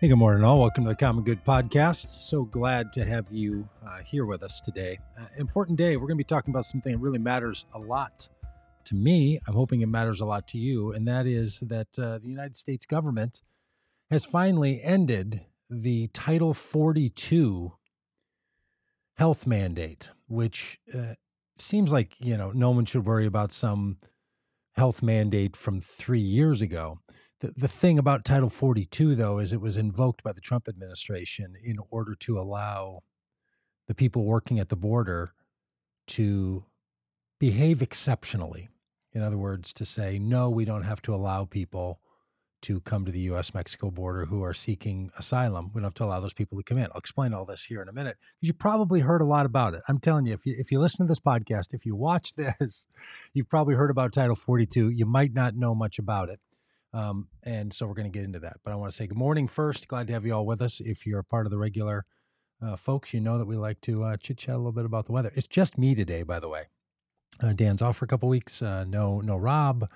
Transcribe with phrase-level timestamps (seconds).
[0.00, 0.60] Hey, good morning, all.
[0.60, 2.10] Welcome to the Common Good Podcast.
[2.10, 5.00] So glad to have you uh, here with us today.
[5.20, 5.96] Uh, important day.
[5.96, 8.28] We're going to be talking about something that really matters a lot
[8.84, 9.40] to me.
[9.48, 12.54] I'm hoping it matters a lot to you, and that is that uh, the United
[12.54, 13.42] States government
[14.08, 17.72] has finally ended the Title 42
[19.16, 21.14] health mandate, which uh,
[21.58, 23.98] seems like you know no one should worry about some
[24.76, 26.98] health mandate from three years ago.
[27.40, 31.54] The, the thing about Title 42, though, is it was invoked by the Trump administration
[31.62, 33.02] in order to allow
[33.86, 35.32] the people working at the border
[36.08, 36.64] to
[37.38, 38.68] behave exceptionally.
[39.12, 42.00] In other words, to say, no, we don't have to allow people
[42.60, 45.70] to come to the US Mexico border who are seeking asylum.
[45.72, 46.86] We don't have to allow those people to come in.
[46.86, 49.74] I'll explain all this here in a minute because you probably heard a lot about
[49.74, 49.82] it.
[49.88, 52.86] I'm telling you, if you if you listen to this podcast, if you watch this,
[53.32, 54.88] you've probably heard about Title 42.
[54.88, 56.40] You might not know much about it.
[56.92, 58.58] Um, and so we're going to get into that.
[58.64, 59.88] But I want to say good morning first.
[59.88, 60.80] Glad to have you all with us.
[60.80, 62.06] If you're a part of the regular
[62.62, 65.06] uh, folks, you know that we like to uh, chit chat a little bit about
[65.06, 65.30] the weather.
[65.34, 66.64] It's just me today, by the way.
[67.42, 68.62] Uh, Dan's off for a couple weeks.
[68.62, 69.88] Uh, no, no Rob,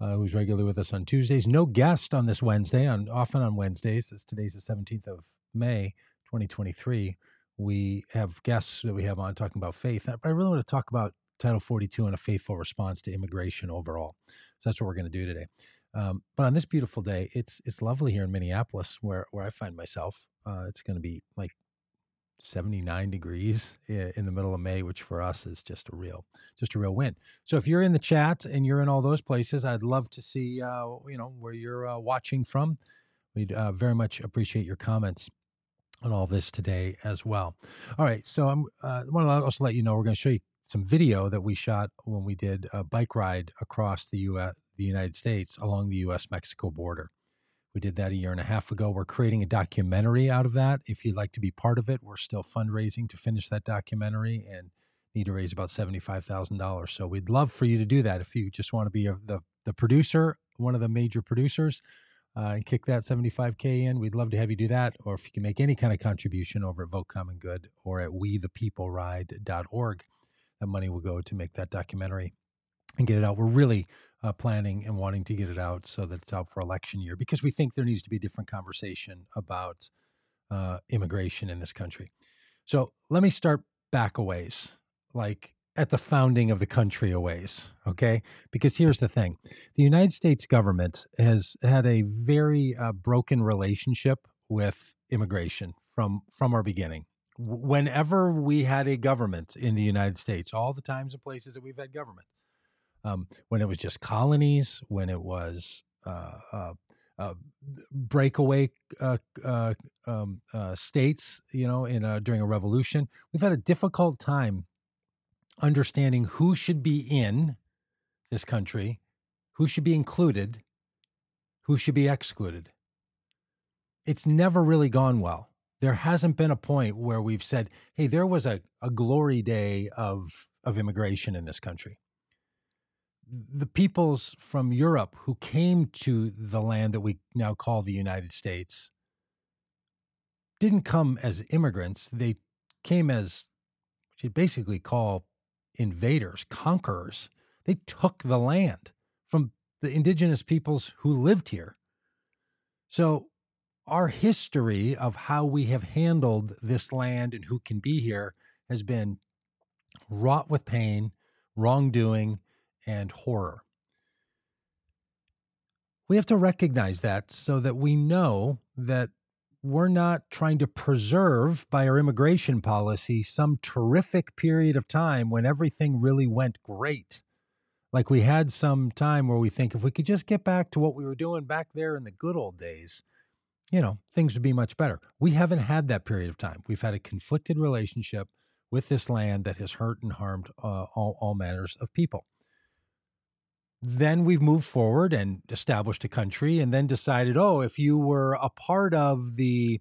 [0.00, 1.46] uh, who's regularly with us on Tuesdays.
[1.46, 2.86] No guest on this Wednesday.
[2.86, 4.10] On often on Wednesdays.
[4.12, 5.94] It's today's the 17th of May,
[6.26, 7.16] 2023.
[7.56, 10.08] We have guests that we have on talking about faith.
[10.24, 14.16] I really want to talk about Title 42 and a faithful response to immigration overall.
[14.26, 15.46] So that's what we're going to do today.
[15.94, 19.50] Um, but on this beautiful day, it's it's lovely here in Minneapolis, where where I
[19.50, 20.26] find myself.
[20.46, 21.50] Uh, it's going to be like
[22.40, 26.24] 79 degrees in the middle of May, which for us is just a real
[26.58, 27.16] just a real win.
[27.44, 30.22] So if you're in the chat and you're in all those places, I'd love to
[30.22, 32.78] see uh, you know where you're uh, watching from.
[33.34, 35.28] We'd uh, very much appreciate your comments
[36.02, 37.56] on all this today as well.
[37.98, 40.20] All right, so I'm uh, I want to also let you know we're going to
[40.20, 44.18] show you some video that we shot when we did a bike ride across the
[44.18, 47.10] U.S the United States along the US Mexico border.
[47.74, 48.90] We did that a year and a half ago.
[48.90, 50.80] We're creating a documentary out of that.
[50.86, 54.44] If you'd like to be part of it, we're still fundraising to finish that documentary
[54.50, 54.70] and
[55.14, 56.88] need to raise about $75,000.
[56.88, 58.22] So we'd love for you to do that.
[58.22, 61.82] If you just want to be a, the, the producer, one of the major producers,
[62.34, 64.96] uh, and kick that 75K in, we'd love to have you do that.
[65.04, 68.00] Or if you can make any kind of contribution over at Vote Common Good or
[68.00, 70.04] at wethepeopleride.org,
[70.60, 72.32] that money will go to make that documentary
[73.00, 73.36] and get it out.
[73.36, 73.86] We're really
[74.22, 77.16] uh, planning and wanting to get it out so that it's out for election year
[77.16, 79.90] because we think there needs to be a different conversation about
[80.50, 82.12] uh, immigration in this country.
[82.64, 84.78] So let me start back a ways,
[85.14, 88.22] like at the founding of the country a ways, okay?
[88.52, 89.36] Because here's the thing
[89.74, 94.18] the United States government has had a very uh, broken relationship
[94.48, 97.06] with immigration from from our beginning
[97.38, 101.62] whenever we had a government in the United States, all the times and places that
[101.62, 102.26] we've had government,
[103.04, 106.72] um, when it was just colonies, when it was uh, uh,
[107.18, 107.34] uh,
[107.92, 109.74] breakaway uh, uh,
[110.06, 110.40] um,
[110.74, 113.08] states, you know, in a, during a revolution.
[113.32, 114.64] We've had a difficult time
[115.60, 117.56] understanding who should be in
[118.30, 119.00] this country,
[119.54, 120.62] who should be included,
[121.66, 122.70] who should be excluded.
[124.06, 125.50] It's never really gone well.
[125.82, 129.90] There hasn't been a point where we've said, "Hey, there was a, a glory day
[129.96, 131.98] of of immigration in this country."
[133.30, 138.32] The peoples from Europe who came to the land that we now call the United
[138.32, 138.90] States
[140.58, 142.08] didn't come as immigrants.
[142.08, 142.36] They
[142.84, 143.46] came as
[144.10, 145.24] what you'd basically call
[145.76, 147.30] invaders, conquerors.
[147.64, 148.92] They took the land
[149.26, 151.76] from the indigenous peoples who lived here.
[152.88, 153.26] So,
[153.86, 158.34] our history of how we have handled this land and who can be here
[158.68, 159.18] has been
[160.08, 161.12] wrought with pain,
[161.56, 162.38] wrongdoing,
[162.86, 163.62] and horror.
[166.08, 169.10] We have to recognize that so that we know that
[169.62, 175.44] we're not trying to preserve by our immigration policy some terrific period of time when
[175.44, 177.22] everything really went great.
[177.92, 180.80] Like we had some time where we think if we could just get back to
[180.80, 183.02] what we were doing back there in the good old days,
[183.70, 184.98] you know, things would be much better.
[185.18, 186.62] We haven't had that period of time.
[186.66, 188.28] We've had a conflicted relationship
[188.70, 192.24] with this land that has hurt and harmed uh, all, all manners of people
[193.82, 198.34] then we've moved forward and established a country and then decided oh if you were
[198.40, 199.80] a part of the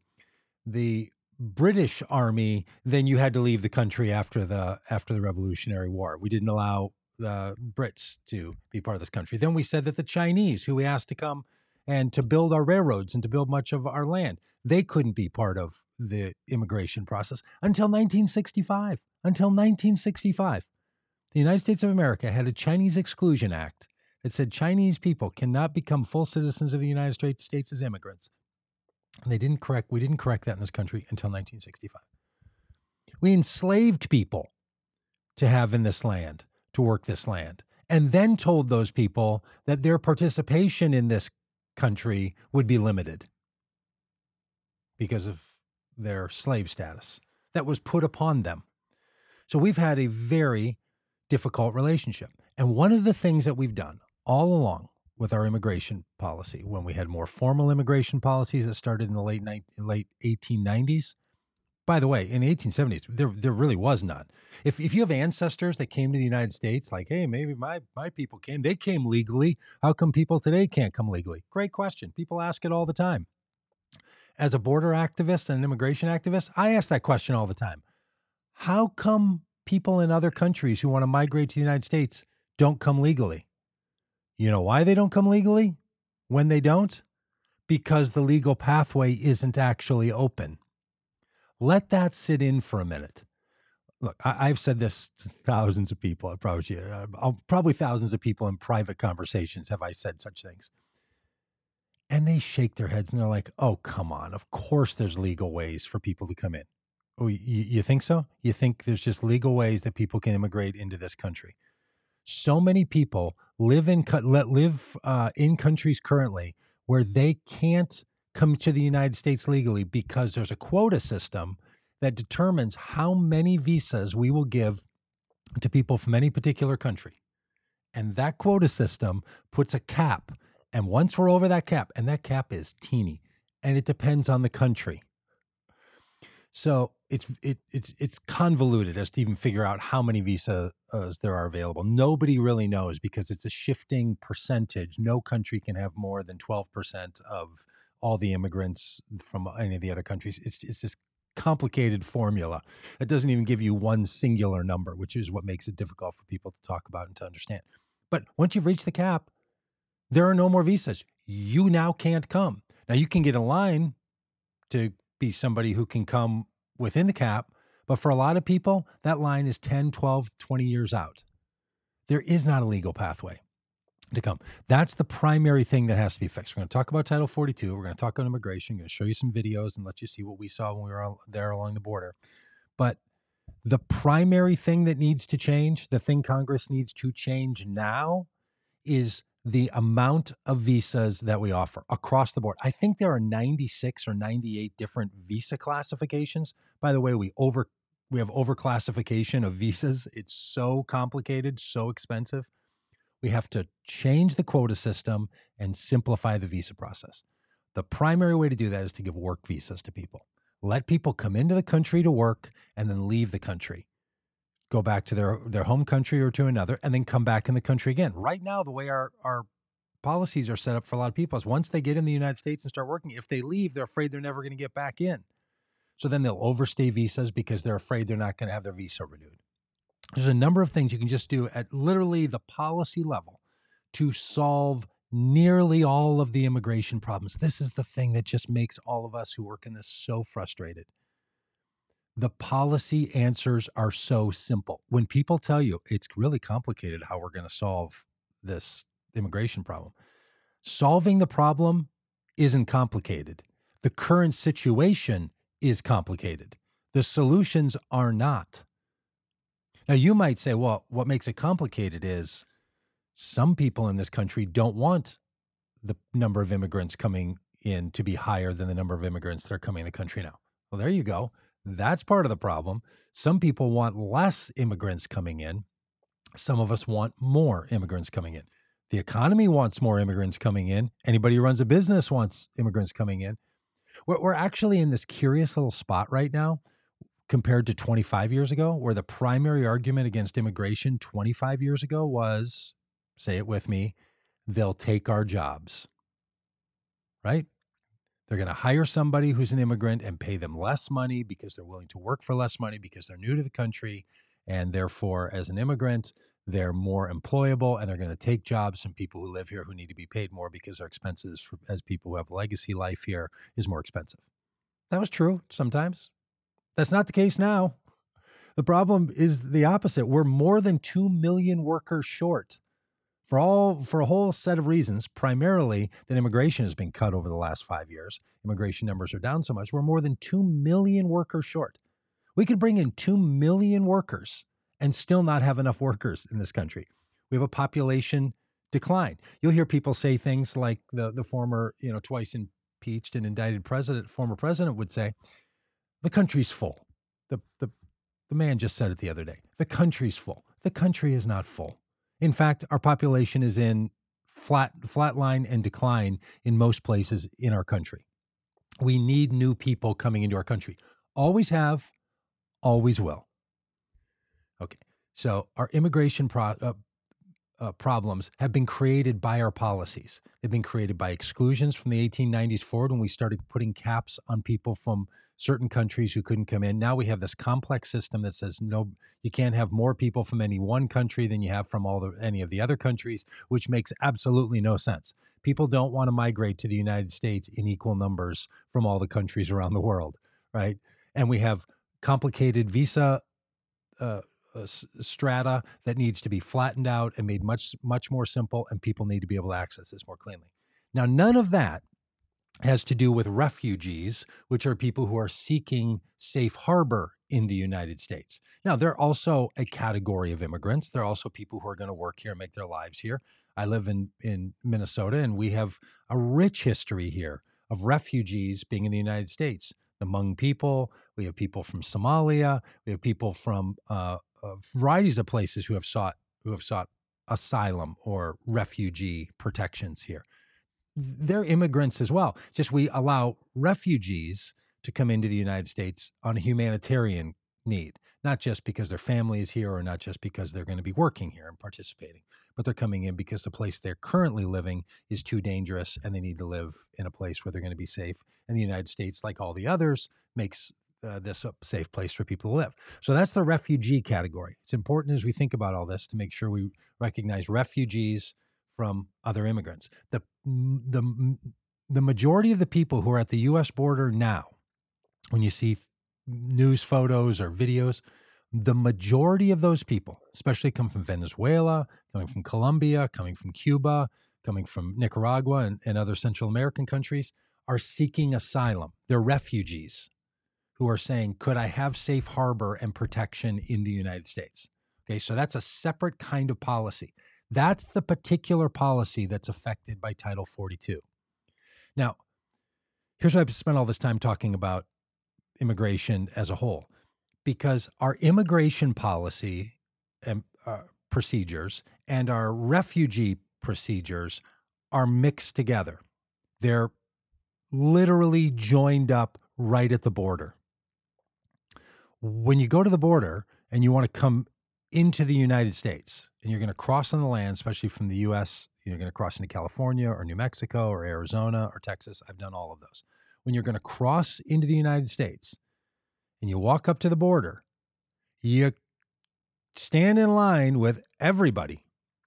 [0.66, 1.10] the
[1.40, 6.18] british army then you had to leave the country after the after the revolutionary war.
[6.20, 9.38] We didn't allow the brits to be part of this country.
[9.38, 11.44] Then we said that the chinese who we asked to come
[11.88, 15.28] and to build our railroads and to build much of our land they couldn't be
[15.28, 20.66] part of the immigration process until 1965 until 1965
[21.32, 23.88] the United States of America had a Chinese Exclusion Act
[24.24, 28.30] that said Chinese people cannot become full citizens of the United States as immigrants
[29.24, 32.02] And they didn't correct, we didn't correct that in this country until 1965.
[33.22, 34.50] We enslaved people
[35.38, 39.82] to have in this land, to work this land, and then told those people that
[39.82, 41.30] their participation in this
[41.76, 43.26] country would be limited
[44.98, 45.42] because of
[45.98, 47.20] their slave status
[47.54, 48.64] that was put upon them.
[49.48, 50.78] So we've had a very
[51.30, 52.32] difficult relationship.
[52.58, 56.84] And one of the things that we've done all along with our immigration policy, when
[56.84, 59.42] we had more formal immigration policies that started in the late
[59.78, 61.16] late 1890s,
[61.88, 64.26] by the way, in the 1870s, there there really was none.
[64.64, 67.82] If if you have ancestors that came to the United States, like, hey, maybe my
[67.96, 69.58] my people came, they came legally.
[69.82, 71.44] How come people today can't come legally?
[71.50, 72.14] Great question.
[72.16, 73.26] People ask it all the time.
[74.38, 77.82] As a border activist and an immigration activist, I ask that question all the time.
[78.54, 82.24] How come people in other countries who want to migrate to the United States
[82.60, 83.48] don't come legally?
[84.40, 85.76] You know why they don't come legally?
[86.30, 87.04] When they don't?
[87.68, 90.58] Because the legal pathway isn't actually open.
[91.60, 93.26] Let that sit in for a minute.
[94.00, 96.30] Look, I, have said this to thousands of people.
[96.30, 100.72] I probably, uh, probably thousands of people in private conversations have I said such things.
[102.10, 104.34] And they shake their heads and they're like, oh, come on.
[104.34, 106.64] Of course, there's legal ways for people to come in.
[107.18, 108.26] Oh, you, you think so?
[108.42, 111.58] You think there's just legal ways that people can immigrate into this country?
[112.32, 116.56] So many people live in live uh, in countries currently
[116.86, 118.06] where they can't
[118.36, 121.58] come to the United States legally because there's a quota system
[122.02, 124.84] that determines how many visas we will give
[125.60, 127.20] to people from any particular country.
[127.96, 130.32] And that quota system puts a cap.
[130.72, 133.24] And once we're over that cap, and that cap is teeny,
[133.64, 135.02] and it depends on the country.
[136.52, 141.12] So it's it, it's it's convoluted as to even figure out how many visas uh,
[141.22, 141.84] there are available.
[141.84, 144.98] Nobody really knows because it's a shifting percentage.
[144.98, 147.66] No country can have more than twelve percent of
[148.02, 150.40] all the immigrants from any of the other countries.
[150.44, 150.96] It's it's this
[151.36, 152.62] complicated formula
[152.98, 156.26] that doesn't even give you one singular number, which is what makes it difficult for
[156.26, 157.62] people to talk about and to understand.
[158.12, 159.30] But once you've reached the cap,
[160.10, 161.06] there are no more visas.
[161.26, 162.64] You now can't come.
[162.90, 163.94] Now you can get a line
[164.72, 166.46] to be somebody who can come
[166.78, 167.52] within the cap,
[167.88, 171.24] but for a lot of people, that line is 10, 12, 20 years out.
[172.08, 173.42] There is not a legal pathway
[174.14, 174.40] to come.
[174.68, 176.56] That's the primary thing that has to be fixed.
[176.56, 177.76] We're going to talk about Title 42.
[177.76, 178.74] We're going to talk about immigration.
[178.74, 180.86] I'm going to show you some videos and let you see what we saw when
[180.86, 182.16] we were there along the border.
[182.78, 182.98] But
[183.64, 188.28] the primary thing that needs to change, the thing Congress needs to change now,
[188.86, 192.58] is the amount of visas that we offer across the board.
[192.62, 196.54] I think there are 96 or 98 different visa classifications.
[196.82, 197.68] By the way, we over
[198.12, 200.08] we have overclassification of visas.
[200.14, 202.46] It's so complicated, so expensive.
[203.22, 207.24] We have to change the quota system and simplify the visa process.
[207.76, 210.26] The primary way to do that is to give work visas to people.
[210.62, 213.86] Let people come into the country to work and then leave the country.
[214.70, 217.56] Go back to their, their home country or to another and then come back in
[217.56, 218.14] the country again.
[218.14, 219.44] Right now, the way our, our
[220.04, 222.12] policies are set up for a lot of people is once they get in the
[222.12, 224.74] United States and start working, if they leave, they're afraid they're never going to get
[224.74, 225.24] back in.
[225.98, 229.06] So then they'll overstay visas because they're afraid they're not going to have their visa
[229.06, 229.40] renewed.
[230.16, 233.42] There's a number of things you can just do at literally the policy level
[233.94, 237.36] to solve nearly all of the immigration problems.
[237.36, 240.24] This is the thing that just makes all of us who work in this so
[240.24, 240.86] frustrated.
[242.18, 244.82] The policy answers are so simple.
[244.90, 248.06] When people tell you it's really complicated how we're going to solve
[248.44, 248.86] this
[249.16, 249.94] immigration problem,
[250.62, 251.90] solving the problem
[252.38, 253.44] isn't complicated.
[253.82, 256.58] The current situation is complicated.
[256.94, 258.64] The solutions are not.
[259.88, 262.46] Now, you might say, well, what makes it complicated is
[263.14, 265.18] some people in this country don't want
[265.84, 269.54] the number of immigrants coming in to be higher than the number of immigrants that
[269.54, 270.40] are coming in the country now.
[270.72, 271.32] Well, there you go.
[271.66, 272.82] That's part of the problem.
[273.14, 275.66] Some people want less immigrants coming in.
[276.36, 278.44] Some of us want more immigrants coming in.
[278.92, 280.92] The economy wants more immigrants coming in.
[281.06, 283.38] Anybody who runs a business wants immigrants coming in.
[284.08, 286.62] We're, we're actually in this curious little spot right now
[287.28, 292.74] compared to 25 years ago, where the primary argument against immigration 25 years ago was
[293.18, 293.96] say it with me
[294.50, 295.88] they'll take our jobs.
[297.24, 297.46] Right?
[298.30, 301.66] They're going to hire somebody who's an immigrant and pay them less money because they're
[301.66, 304.06] willing to work for less money because they're new to the country.
[304.48, 306.14] And therefore, as an immigrant,
[306.46, 309.74] they're more employable and they're going to take jobs from people who live here who
[309.74, 312.76] need to be paid more because their expenses for, as people who have a legacy
[312.76, 314.20] life here is more expensive.
[314.92, 316.12] That was true sometimes.
[316.78, 317.76] That's not the case now.
[318.56, 320.06] The problem is the opposite.
[320.06, 322.60] We're more than 2 million workers short
[323.30, 327.30] for all for a whole set of reasons, primarily that immigration has been cut over
[327.30, 328.20] the last five years.
[328.44, 329.72] Immigration numbers are down so much.
[329.72, 331.78] We're more than two million workers short.
[332.36, 334.46] We could bring in two million workers
[334.80, 336.88] and still not have enough workers in this country.
[337.30, 338.34] We have a population
[338.72, 339.20] decline.
[339.42, 343.64] You'll hear people say things like the the former, you know, twice impeached and indicted
[343.64, 345.14] president, former president would say,
[346.02, 346.88] the country's full.
[347.30, 347.70] The the
[348.30, 349.40] the man just said it the other day.
[349.58, 350.46] The country's full.
[350.64, 351.80] The country is not full.
[352.22, 353.92] In fact, our population is in
[354.30, 358.06] flat flatline and decline in most places in our country.
[358.82, 360.78] We need new people coming into our country.
[361.16, 361.92] Always have,
[362.62, 363.28] always will.
[364.62, 364.78] Okay.
[365.14, 366.74] So our immigration pro- uh,
[367.60, 370.22] uh, problems have been created by our policies.
[370.42, 374.42] They've been created by exclusions from the 1890s forward when we started putting caps on
[374.42, 376.80] people from certain countries who couldn't come in.
[376.80, 378.90] Now we have this complex system that says no,
[379.24, 382.14] you can't have more people from any one country than you have from all the
[382.22, 385.14] any of the other countries, which makes absolutely no sense.
[385.44, 389.08] People don't want to migrate to the United States in equal numbers from all the
[389.08, 390.18] countries around the world,
[390.54, 390.78] right?
[391.16, 391.66] And we have
[392.02, 393.22] complicated visa
[394.00, 394.22] uh,
[395.00, 399.06] strata that needs to be flattened out and made much much more simple and people
[399.06, 400.48] need to be able to access this more cleanly
[400.94, 401.84] now none of that
[402.62, 407.56] has to do with refugees which are people who are seeking safe harbor in the
[407.56, 411.88] united states now they're also a category of immigrants they're also people who are going
[411.88, 413.22] to work here and make their lives here
[413.56, 415.80] i live in in minnesota and we have
[416.10, 420.92] a rich history here of refugees being in the united states the Hmong people.
[421.18, 422.62] We have people from Somalia.
[422.86, 426.88] We have people from uh, uh, varieties of places who have sought who have sought
[427.28, 430.24] asylum or refugee protections here.
[430.96, 432.38] They're immigrants as well.
[432.54, 434.54] Just we allow refugees
[434.84, 437.94] to come into the United States on a humanitarian need,
[438.24, 440.94] not just because their family is here or not just because they're going to be
[440.94, 442.22] working here and participating,
[442.56, 446.20] but they're coming in because the place they're currently living is too dangerous and they
[446.20, 448.18] need to live in a place where they're going to be safe.
[448.48, 450.72] And the United States, like all the others, makes
[451.04, 452.74] uh, this a safe place for people to live.
[453.02, 454.58] So that's the refugee category.
[454.64, 458.36] It's important as we think about all this to make sure we recognize refugees
[458.70, 459.90] from other immigrants.
[460.12, 461.38] The the
[461.90, 463.72] the majority of the people who are at the U.S.
[463.72, 464.46] border now,
[465.32, 465.78] when you see
[466.28, 468.02] news photos or videos,
[468.54, 474.08] the majority of those people, especially come from Venezuela, coming from Colombia, coming from Cuba,
[474.44, 477.32] coming from Nicaragua and, and other Central American countries,
[477.68, 478.94] are seeking asylum.
[479.08, 480.10] They're refugees
[480.80, 484.70] who are saying, could I have safe harbor and protection in the United States?
[485.04, 487.14] Okay, so that's a separate kind of policy.
[487.52, 491.02] That's the particular policy that's affected by Title 42.
[491.98, 492.16] Now,
[493.18, 494.86] here's why I've spent all this time talking about
[495.60, 496.86] immigration as a whole,
[497.44, 499.74] because our immigration policy
[500.24, 504.42] and uh, procedures and our refugee procedures
[504.94, 506.00] are mixed together.
[506.62, 506.92] They're
[507.72, 510.56] literally joined up right at the border
[512.22, 514.48] when you go to the border and you want to come
[514.92, 518.18] into the United States and you're going to cross on the land, especially from the
[518.18, 522.22] US, you're going to cross into California or New Mexico or Arizona or Texas.
[522.28, 523.04] I've done all of those.
[523.44, 525.58] When you're going to cross into the United States
[526.42, 527.64] and you walk up to the border,
[528.42, 528.74] you
[529.76, 531.86] stand in line with everybody.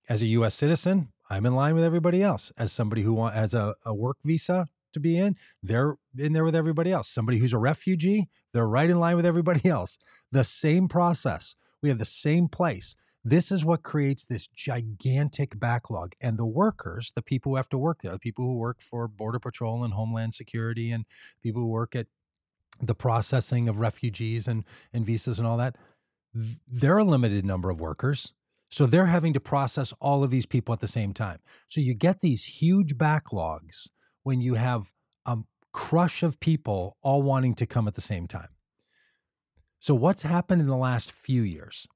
[0.09, 2.53] As a US citizen, I'm in line with everybody else.
[2.59, 6.57] As somebody who has a, a work visa, to be in, they're in there with
[6.57, 7.09] everybody else.
[7.09, 9.99] Somebody who's a refugee, they're right in line with everybody else.
[10.31, 11.55] The same process.
[11.83, 12.95] We have the same place.
[13.25, 16.15] This is what creates this gigantic backlog.
[16.21, 19.07] And the workers, the people who have to work there, the people who work for
[19.07, 21.05] Border Patrol and Homeland Security and
[21.43, 22.09] people who work at
[22.81, 25.77] the processing of refugees and, and visas and all that,
[26.35, 28.33] they're a limited number of workers.
[28.71, 31.41] So they're having to process all of these people at the same time.
[31.69, 33.89] So you get these huge backlogs
[34.23, 34.91] when you have
[35.27, 35.39] a
[35.73, 38.49] crush of people all wanting to come at the same time.
[39.79, 41.87] So, what's happened in the last few years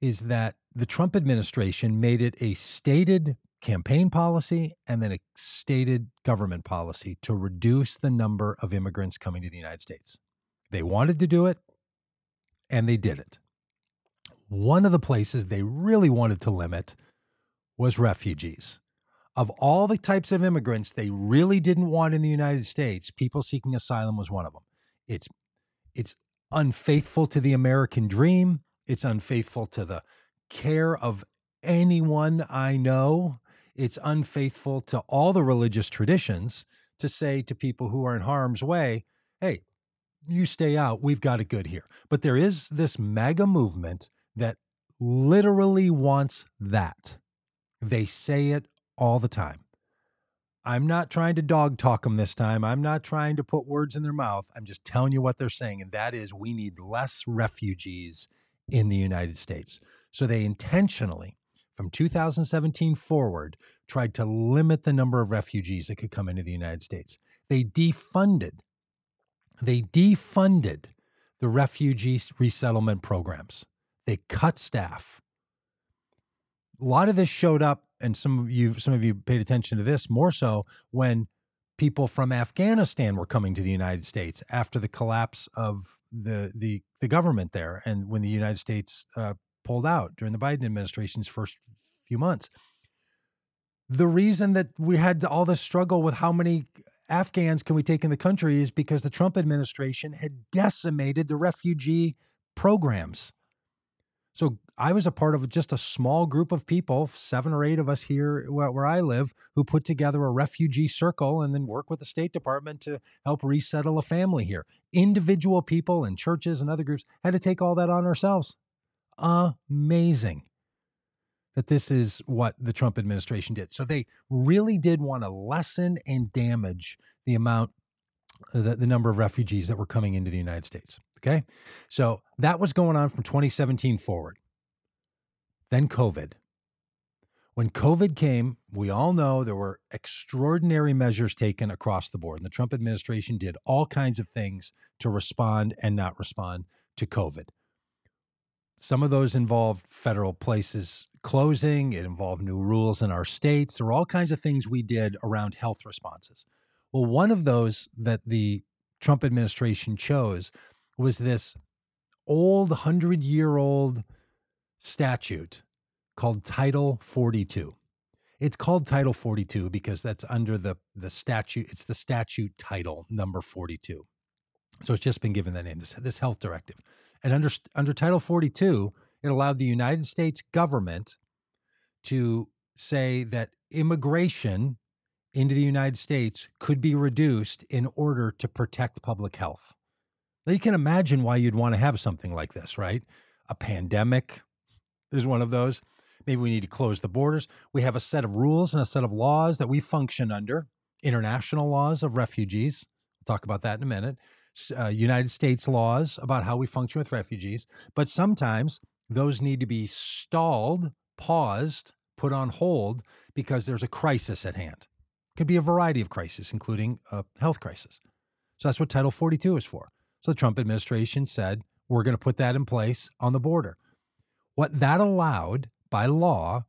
[0.00, 6.08] is that the Trump administration made it a stated campaign policy and then a stated
[6.24, 10.18] government policy to reduce the number of immigrants coming to the United States.
[10.70, 11.58] They wanted to do it
[12.70, 13.38] and they did it.
[14.48, 16.94] One of the places they really wanted to limit
[17.76, 18.78] was refugees
[19.36, 23.42] of all the types of immigrants they really didn't want in the United States, people
[23.42, 24.62] seeking asylum was one of them.
[25.08, 25.28] It's
[25.94, 26.14] it's
[26.52, 28.60] unfaithful to the American dream.
[28.86, 30.02] It's unfaithful to the
[30.48, 31.24] care of
[31.62, 33.40] anyone I know.
[33.74, 36.66] It's unfaithful to all the religious traditions
[36.98, 39.04] to say to people who are in harm's way,
[39.40, 39.62] hey,
[40.26, 41.02] you stay out.
[41.02, 41.86] We've got it good here.
[42.08, 44.56] But there is this MAGA movement that
[44.98, 47.18] literally wants that.
[47.80, 48.66] They say it
[49.00, 49.64] all the time.
[50.64, 52.64] I'm not trying to dog talk them this time.
[52.64, 54.46] I'm not trying to put words in their mouth.
[54.54, 55.80] I'm just telling you what they're saying.
[55.80, 58.28] And that is we need less refugees
[58.70, 59.80] in the United States.
[60.12, 61.38] So they intentionally,
[61.74, 63.56] from 2017 forward,
[63.88, 67.18] tried to limit the number of refugees that could come into the United States.
[67.48, 68.60] They defunded,
[69.62, 70.84] they defunded
[71.40, 73.64] the refugee resettlement programs.
[74.06, 75.20] They cut staff.
[76.80, 79.78] A lot of this showed up, and some of you, some of you paid attention
[79.78, 81.28] to this more so when
[81.78, 86.82] people from Afghanistan were coming to the United States after the collapse of the the
[87.00, 91.28] the government there, and when the United States uh, pulled out during the Biden administration's
[91.28, 91.56] first
[92.06, 92.50] few months.
[93.88, 96.66] The reason that we had all this struggle with how many
[97.08, 101.36] Afghans can we take in the country is because the Trump administration had decimated the
[101.36, 102.16] refugee
[102.54, 103.32] programs.
[104.32, 107.78] So I was a part of just a small group of people, seven or eight
[107.78, 111.90] of us here where, I live, who put together a refugee circle and then work
[111.90, 114.64] with the State Department to help resettle a family here.
[114.92, 118.56] Individual people and churches and other groups had to take all that on ourselves.
[119.18, 120.44] Amazing
[121.56, 123.72] that this is what the Trump administration did.
[123.72, 126.96] So they really did want to lessen and damage
[127.26, 127.72] the amount,
[128.54, 131.00] the, the number of refugees that were coming into the United States.
[131.22, 131.44] Okay.
[131.88, 134.38] So that was going on from 2017 forward.
[135.70, 136.32] Then COVID.
[137.54, 142.38] When COVID came, we all know there were extraordinary measures taken across the board.
[142.38, 146.64] And the Trump administration did all kinds of things to respond and not respond
[146.96, 147.48] to COVID.
[148.78, 153.74] Some of those involved federal places closing, it involved new rules in our states.
[153.76, 156.46] There were all kinds of things we did around health responses.
[156.92, 158.62] Well, one of those that the
[159.00, 160.50] Trump administration chose
[161.00, 161.56] was this
[162.26, 164.04] old 100 year old
[164.78, 165.62] statute
[166.14, 167.74] called Title 42.
[168.38, 173.40] It's called Title 42 because that's under the, the statute, it's the statute title number
[173.40, 174.06] 42.
[174.84, 176.76] So it's just been given that name, this, this health directive.
[177.22, 181.16] And under, under Title 42, it allowed the United States government
[182.04, 184.76] to say that immigration
[185.32, 189.76] into the United States could be reduced in order to protect public health.
[190.46, 193.02] Now, you can imagine why you'd want to have something like this, right?
[193.48, 194.42] A pandemic
[195.12, 195.80] is one of those.
[196.26, 197.48] Maybe we need to close the borders.
[197.72, 200.66] We have a set of rules and a set of laws that we function under,
[201.02, 202.86] international laws of refugees.
[203.18, 204.16] We'll talk about that in a minute
[204.76, 209.66] uh, United States laws about how we function with refugees, but sometimes those need to
[209.66, 213.02] be stalled, paused, put on hold
[213.34, 214.86] because there's a crisis at hand.
[215.34, 218.00] It could be a variety of crises, including a health crisis.
[218.58, 219.90] So that's what Title 42 is for.
[220.22, 223.76] So the Trump administration said, we're going to put that in place on the border.
[224.54, 226.66] What that allowed by law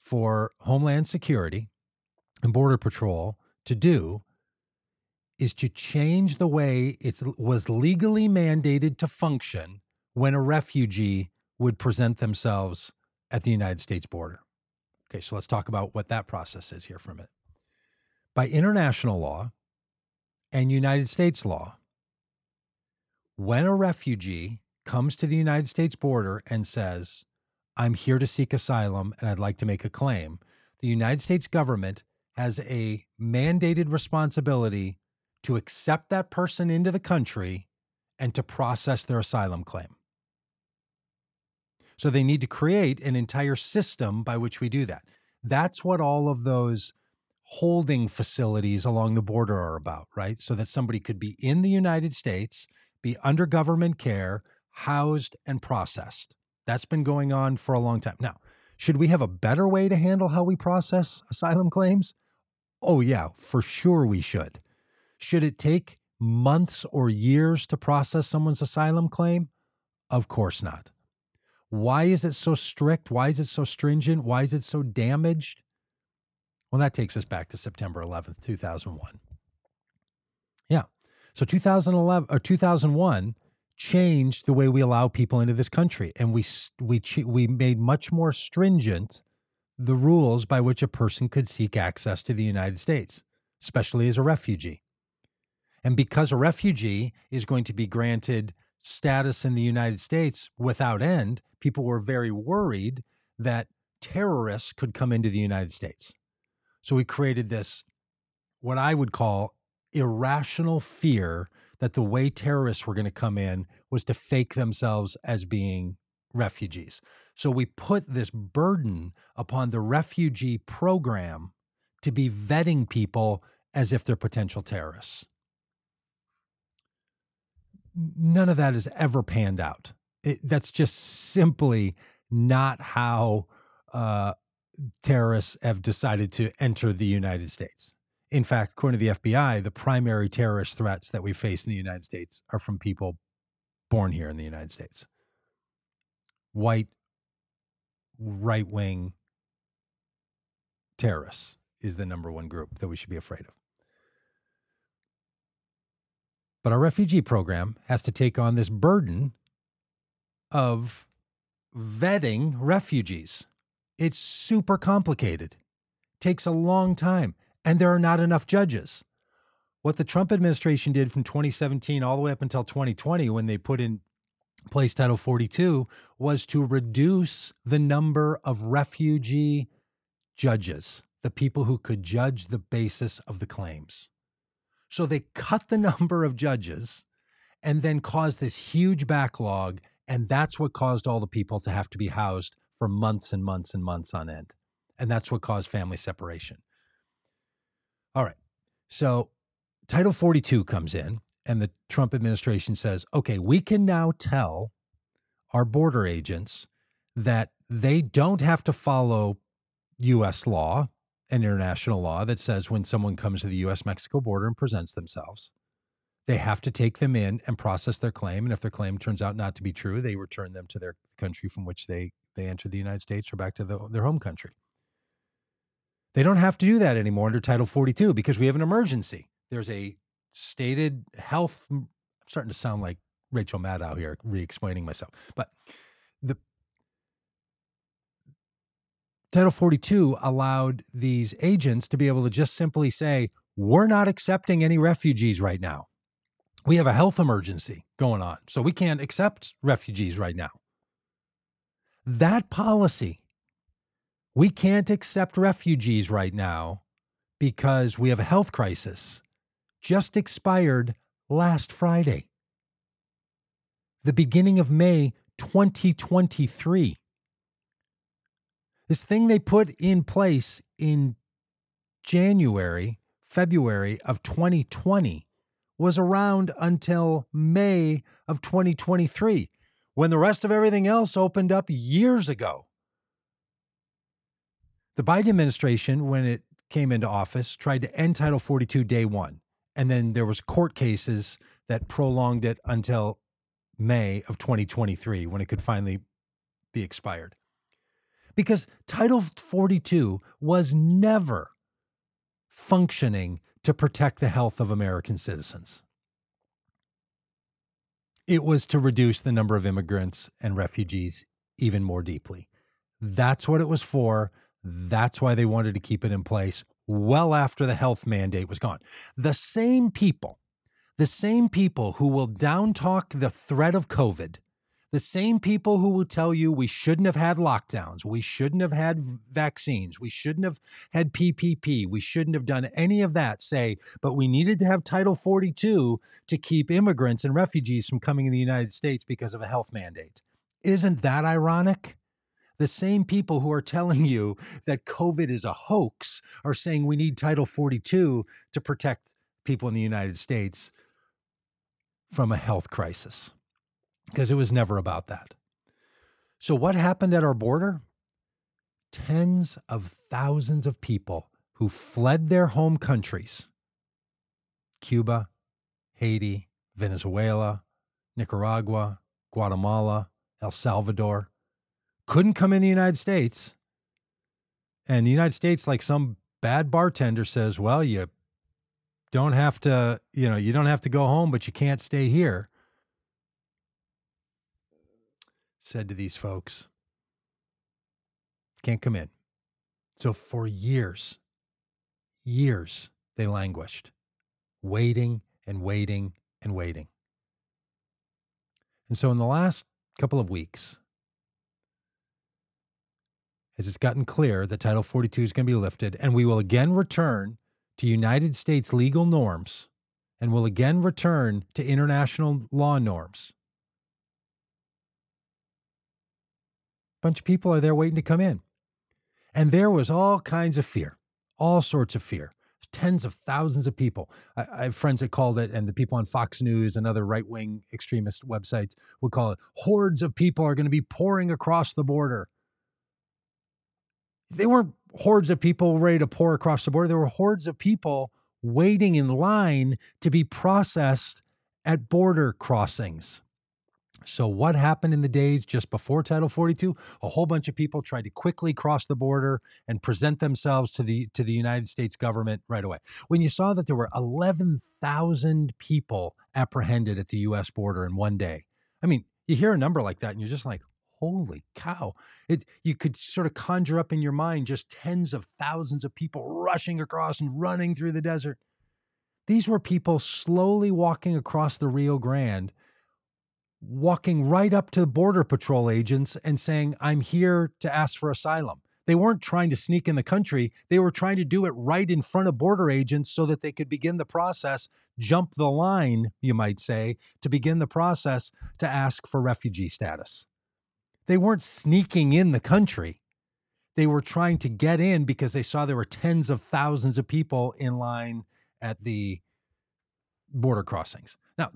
[0.00, 1.68] for Homeland Security
[2.42, 4.22] and Border Patrol to do
[5.38, 9.80] is to change the way it was legally mandated to function
[10.14, 12.92] when a refugee would present themselves
[13.30, 14.40] at the United States border.
[15.10, 17.30] Okay, so let's talk about what that process is here for a minute.
[18.34, 19.52] By international law
[20.52, 21.77] and United States law,
[23.38, 27.24] when a refugee comes to the United States border and says,
[27.76, 30.40] I'm here to seek asylum and I'd like to make a claim,
[30.80, 32.02] the United States government
[32.34, 34.98] has a mandated responsibility
[35.44, 37.68] to accept that person into the country
[38.18, 39.94] and to process their asylum claim.
[41.96, 45.04] So they need to create an entire system by which we do that.
[45.44, 46.92] That's what all of those
[47.44, 50.40] holding facilities along the border are about, right?
[50.40, 52.66] So that somebody could be in the United States,
[53.02, 56.36] be under government care, housed and processed.
[56.66, 58.16] That's been going on for a long time.
[58.20, 58.36] Now,
[58.76, 62.14] should we have a better way to handle how we process asylum claims?
[62.80, 64.60] Oh, yeah, for sure we should.
[65.16, 69.48] Should it take months or years to process someone's asylum claim?
[70.10, 70.90] Of course not.
[71.70, 73.10] Why is it so strict?
[73.10, 74.24] Why is it so stringent?
[74.24, 75.62] Why is it so damaged?
[76.70, 79.20] Well, that takes us back to September 11th, 2001.
[80.68, 80.84] Yeah.
[81.38, 83.36] So 2011 or 2001
[83.76, 86.44] changed the way we allow people into this country and we
[86.80, 89.22] we we made much more stringent
[89.78, 93.22] the rules by which a person could seek access to the United States,
[93.62, 94.82] especially as a refugee.
[95.84, 101.02] And because a refugee is going to be granted status in the United States without
[101.02, 103.04] end, people were very worried
[103.38, 103.68] that
[104.00, 106.16] terrorists could come into the United States.
[106.80, 107.84] So we created this,
[108.60, 109.54] what I would call
[109.92, 111.48] irrational fear
[111.80, 115.96] that the way terrorists were going to come in was to fake themselves as being
[116.34, 117.00] refugees.
[117.34, 121.52] So we put this burden upon the refugee program
[122.02, 123.42] to be vetting people
[123.74, 125.26] as if they're potential terrorists.
[127.94, 129.92] None of that has ever panned out.
[130.22, 131.96] It, that's just simply
[132.30, 133.46] not how
[133.92, 134.34] uh,
[135.02, 137.96] terrorists have decided to enter the United States.
[138.30, 141.76] In fact, according to the FBI, the primary terrorist threats that we face in the
[141.76, 143.16] United States are from people
[143.90, 145.06] born here in the United States.
[146.52, 146.88] White,
[148.18, 149.14] right wing
[150.98, 153.54] terrorists is the number one group that we should be afraid of.
[156.62, 159.32] But our refugee program has to take on this burden
[160.50, 161.06] of
[161.74, 163.46] vetting refugees.
[163.96, 165.56] It's super complicated,
[166.20, 167.34] takes a long time
[167.68, 169.04] and there are not enough judges.
[169.82, 173.58] What the Trump administration did from 2017 all the way up until 2020, when they
[173.58, 174.00] put in
[174.70, 175.86] place Title 42,
[176.18, 179.68] was to reduce the number of refugee
[180.34, 184.08] judges, the people who could judge the basis of the claims.
[184.88, 187.04] So they cut the number of judges
[187.62, 189.80] and then caused this huge backlog.
[190.06, 193.44] And that's what caused all the people to have to be housed for months and
[193.44, 194.54] months and months on end.
[194.98, 196.62] And that's what caused family separation.
[198.18, 198.34] All right.
[198.88, 199.28] So
[199.86, 204.72] Title 42 comes in, and the Trump administration says, okay, we can now tell
[205.54, 206.66] our border agents
[207.14, 209.38] that they don't have to follow
[209.98, 210.48] U.S.
[210.48, 210.88] law
[211.30, 213.86] and international law that says when someone comes to the U.S.
[213.86, 215.52] Mexico border and presents themselves,
[216.26, 218.46] they have to take them in and process their claim.
[218.46, 220.96] And if their claim turns out not to be true, they return them to their
[221.16, 224.18] country from which they, they entered the United States or back to the, their home
[224.18, 224.50] country.
[226.18, 229.28] They don't have to do that anymore under Title 42 because we have an emergency.
[229.52, 229.94] There's a
[230.32, 231.68] stated health.
[231.70, 231.90] I'm
[232.26, 232.98] starting to sound like
[233.30, 235.12] Rachel Maddow here, re explaining myself.
[235.36, 235.50] But
[236.20, 236.36] the
[239.30, 244.64] Title 42 allowed these agents to be able to just simply say, we're not accepting
[244.64, 245.86] any refugees right now.
[246.66, 250.50] We have a health emergency going on, so we can't accept refugees right now.
[252.04, 253.20] That policy
[254.38, 256.80] we can't accept refugees right now
[257.40, 259.20] because we have a health crisis.
[259.82, 260.94] Just expired
[261.28, 262.28] last Friday,
[264.04, 266.96] the beginning of May 2023.
[268.86, 271.16] This thing they put in place in
[272.04, 275.26] January, February of 2020
[275.78, 279.50] was around until May of 2023
[279.94, 282.67] when the rest of everything else opened up years ago.
[284.98, 289.40] The Biden administration, when it came into office, tried to end Title 42 day one.
[289.76, 293.20] And then there was court cases that prolonged it until
[293.78, 296.00] May of 2023 when it could finally
[296.72, 297.36] be expired.
[298.34, 301.52] Because Title 42 was never
[302.48, 305.84] functioning to protect the health of American citizens.
[308.26, 311.24] It was to reduce the number of immigrants and refugees
[311.56, 312.48] even more deeply.
[313.00, 314.32] That's what it was for.
[314.64, 318.58] That's why they wanted to keep it in place well after the health mandate was
[318.58, 318.78] gone.
[319.16, 320.38] The same people,
[320.96, 324.36] the same people who will downtalk the threat of COVID,
[324.90, 328.72] the same people who will tell you we shouldn't have had lockdowns, we shouldn't have
[328.72, 330.60] had vaccines, we shouldn't have
[330.92, 334.82] had PPP, we shouldn't have done any of that say, but we needed to have
[334.82, 339.42] Title 42 to keep immigrants and refugees from coming in the United States because of
[339.42, 340.22] a health mandate.
[340.64, 341.98] Isn't that ironic?
[342.58, 346.96] The same people who are telling you that COVID is a hoax are saying we
[346.96, 350.72] need Title 42 to protect people in the United States
[352.12, 353.32] from a health crisis
[354.06, 355.34] because it was never about that.
[356.38, 357.82] So, what happened at our border?
[358.90, 363.48] Tens of thousands of people who fled their home countries
[364.80, 365.28] Cuba,
[365.94, 367.64] Haiti, Venezuela,
[368.16, 369.00] Nicaragua,
[369.32, 370.08] Guatemala,
[370.40, 371.30] El Salvador
[372.08, 373.54] couldn't come in the United States.
[374.88, 378.08] And the United States, like some bad bartender says, well, you
[379.12, 382.08] don't have to, you know, you don't have to go home, but you can't stay
[382.08, 382.48] here.
[385.60, 386.68] Said to these folks,
[388.62, 389.10] can't come in.
[389.96, 391.18] So for years,
[392.24, 393.92] years, they languished,
[394.62, 396.88] waiting and waiting and waiting.
[398.88, 399.66] And so in the last
[400.00, 400.78] couple of weeks,
[403.58, 406.38] as it's gotten clear that Title 42 is going to be lifted, and we will
[406.38, 407.38] again return
[407.78, 409.68] to United States legal norms
[410.20, 413.32] and will again return to international law norms.
[417.02, 418.40] bunch of people are there waiting to come in.
[419.34, 420.98] And there was all kinds of fear,
[421.38, 422.32] all sorts of fear.
[422.70, 424.10] Tens of thousands of people.
[424.36, 427.06] I, I have friends that called it, and the people on Fox News and other
[427.06, 431.30] right wing extremist websites would call it hordes of people are going to be pouring
[431.30, 432.28] across the border.
[434.30, 436.88] They weren't hordes of people ready to pour across the border.
[436.88, 438.10] There were hordes of people
[438.42, 441.22] waiting in line to be processed
[441.64, 443.20] at border crossings.
[444.04, 446.74] So, what happened in the days just before Title 42?
[447.02, 450.82] A whole bunch of people tried to quickly cross the border and present themselves to
[450.82, 452.78] the to the United States government right away.
[453.08, 458.16] When you saw that there were 11,000 people apprehended at the US border in one
[458.16, 458.44] day.
[458.82, 460.62] I mean, you hear a number like that and you're just like,
[461.00, 461.94] "Holy cow."
[462.28, 465.94] It you could sort of conjure up in your mind just tens of thousands of
[465.94, 468.38] people rushing across and running through the desert.
[469.26, 472.52] These were people slowly walking across the Rio Grande
[473.60, 478.60] walking right up to Border Patrol agents and saying, I'm here to ask for asylum.
[478.86, 480.52] They weren't trying to sneak in the country.
[480.70, 483.52] They were trying to do it right in front of border agents so that they
[483.52, 488.66] could begin the process, jump the line, you might say, to begin the process to
[488.66, 490.26] ask for refugee status.
[491.08, 493.00] They weren't sneaking in the country.
[493.76, 497.08] They were trying to get in because they saw there were tens of thousands of
[497.08, 498.24] people in line
[498.60, 499.20] at the
[500.28, 501.16] border crossings.
[501.36, 501.50] Now,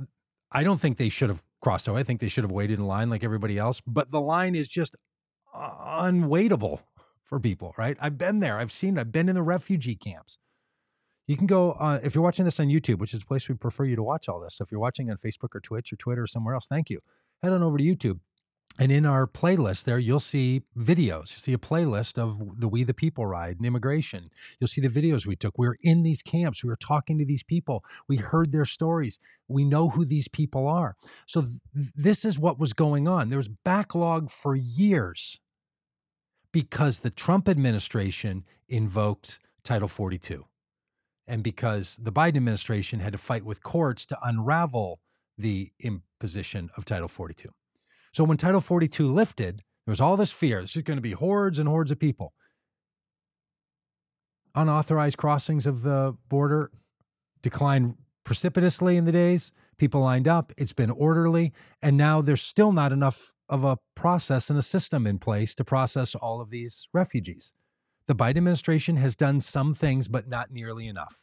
[0.50, 1.84] I don't think they should have crossed.
[1.84, 3.80] So I think they should have waited in line like everybody else.
[3.86, 4.96] But the line is just
[5.54, 6.80] unwaitable
[7.22, 7.96] for people, right?
[8.00, 8.58] I've been there.
[8.58, 9.00] I've seen it.
[9.00, 10.38] I've been in the refugee camps.
[11.26, 13.54] You can go uh, if you're watching this on YouTube, which is the place we
[13.54, 14.56] prefer you to watch all this.
[14.56, 17.00] So if you're watching on Facebook or Twitch or Twitter or somewhere else, thank you.
[17.42, 18.20] Head on over to YouTube.
[18.78, 21.30] And in our playlist there, you'll see videos.
[21.30, 24.30] You see a playlist of the We the People ride and immigration.
[24.58, 25.58] You'll see the videos we took.
[25.58, 26.64] We were in these camps.
[26.64, 27.84] We were talking to these people.
[28.08, 29.20] We heard their stories.
[29.46, 30.96] We know who these people are.
[31.26, 33.28] So th- this is what was going on.
[33.28, 35.40] There was backlog for years
[36.50, 40.46] because the Trump administration invoked Title 42
[41.26, 45.00] and because the Biden administration had to fight with courts to unravel
[45.36, 47.50] the imposition of Title 42.
[48.12, 50.60] So when Title 42 lifted, there was all this fear.
[50.60, 52.34] This is going to be hordes and hordes of people.
[54.54, 56.70] Unauthorized crossings of the border
[57.40, 59.50] declined precipitously in the days.
[59.78, 60.52] People lined up.
[60.58, 61.52] It's been orderly.
[61.80, 65.64] And now there's still not enough of a process and a system in place to
[65.64, 67.54] process all of these refugees.
[68.06, 71.20] The Biden administration has done some things, but not nearly enough.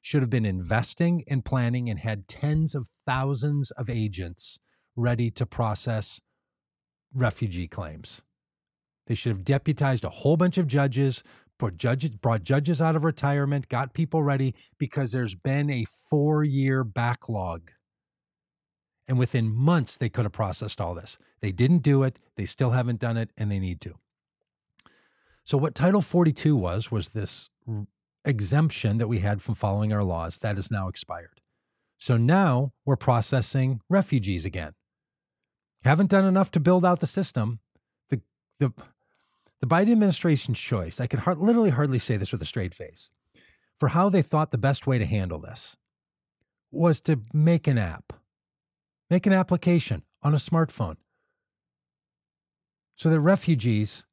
[0.00, 4.58] Should have been investing and planning and had tens of thousands of agents
[4.96, 6.20] ready to process
[7.14, 8.22] refugee claims.
[9.06, 11.22] They should have deputized a whole bunch of judges,
[11.58, 16.44] brought judges, brought judges out of retirement, got people ready because there's been a four
[16.44, 17.72] year backlog.
[19.08, 21.18] And within months, they could have processed all this.
[21.40, 22.20] They didn't do it.
[22.36, 23.96] They still haven't done it, and they need to.
[25.42, 27.50] So, what Title 42 was, was this
[28.24, 31.40] exemption that we had from following our laws that is now expired.
[31.98, 34.72] So now we're processing refugees again
[35.84, 37.60] haven't done enough to build out the system.
[38.10, 38.20] The
[38.58, 38.72] the
[39.60, 43.10] the Biden administration's choice, I can hard, literally hardly say this with a straight face,
[43.76, 45.76] for how they thought the best way to handle this
[46.70, 48.12] was to make an app,
[49.10, 50.96] make an application on a smartphone
[52.96, 54.04] so that refugees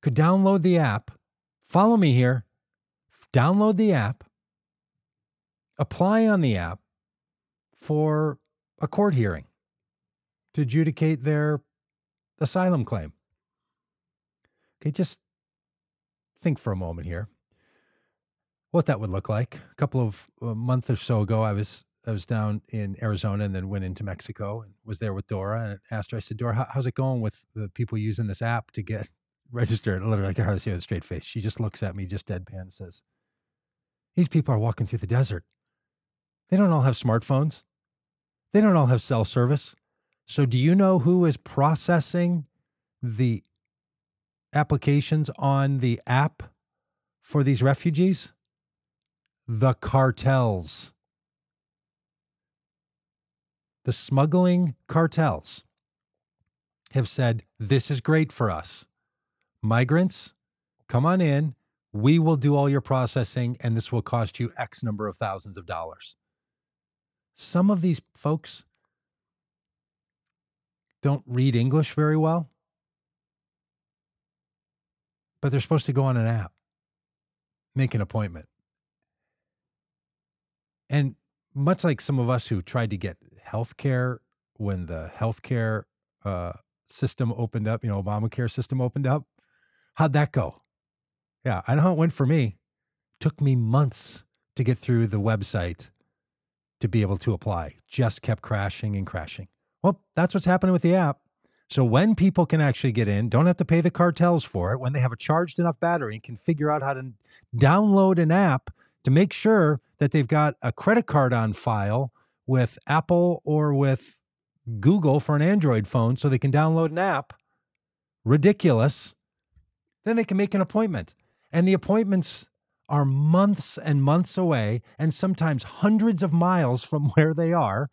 [0.00, 1.10] could download the app,
[1.66, 2.44] follow me here,
[3.32, 4.24] download the app,
[5.76, 6.80] apply on the app
[7.76, 8.38] for
[8.80, 9.47] a court hearing
[10.54, 11.60] to adjudicate their
[12.40, 13.12] asylum claim.
[14.80, 15.18] Okay, just
[16.42, 17.28] think for a moment here
[18.70, 19.56] what that would look like.
[19.72, 23.44] A couple of a month or so ago, I was I was down in Arizona
[23.44, 26.16] and then went into Mexico and was there with Dora and asked her.
[26.16, 29.08] I said, Dora, how, how's it going with the people using this app to get
[29.52, 30.02] registered?
[30.02, 31.24] Literally, I can hardly see with a straight face.
[31.24, 33.02] She just looks at me, just deadpan, and says,
[34.16, 35.44] "These people are walking through the desert.
[36.48, 37.64] They don't all have smartphones.
[38.52, 39.74] They don't all have cell service.
[40.30, 42.44] So, do you know who is processing
[43.02, 43.42] the
[44.52, 46.42] applications on the app
[47.22, 48.34] for these refugees?
[49.46, 50.92] The cartels.
[53.86, 55.64] The smuggling cartels
[56.92, 58.86] have said, This is great for us.
[59.62, 60.34] Migrants,
[60.90, 61.54] come on in.
[61.94, 65.56] We will do all your processing, and this will cost you X number of thousands
[65.56, 66.16] of dollars.
[67.34, 68.66] Some of these folks
[71.02, 72.50] don't read English very well,
[75.40, 76.52] but they're supposed to go on an app,
[77.74, 78.48] make an appointment.
[80.90, 81.16] And
[81.54, 84.20] much like some of us who tried to get health care
[84.56, 85.84] when the healthcare
[86.24, 86.52] uh,
[86.86, 89.24] system opened up, you know, Obamacare system opened up.
[89.94, 90.62] How'd that go?
[91.44, 92.56] Yeah, I know how it went for me.
[93.20, 94.24] Took me months
[94.56, 95.90] to get through the website
[96.80, 97.76] to be able to apply.
[97.88, 99.48] Just kept crashing and crashing.
[99.88, 101.20] Well, that's what's happening with the app.
[101.70, 104.80] So when people can actually get in, don't have to pay the cartels for it,
[104.80, 107.12] when they have a charged enough battery and can figure out how to
[107.56, 108.68] download an app
[109.04, 112.12] to make sure that they've got a credit card on file
[112.46, 114.18] with Apple or with
[114.78, 117.32] Google for an Android phone so they can download an app.
[118.26, 119.14] Ridiculous.
[120.04, 121.14] Then they can make an appointment.
[121.50, 122.50] And the appointments
[122.90, 127.88] are months and months away and sometimes hundreds of miles from where they are.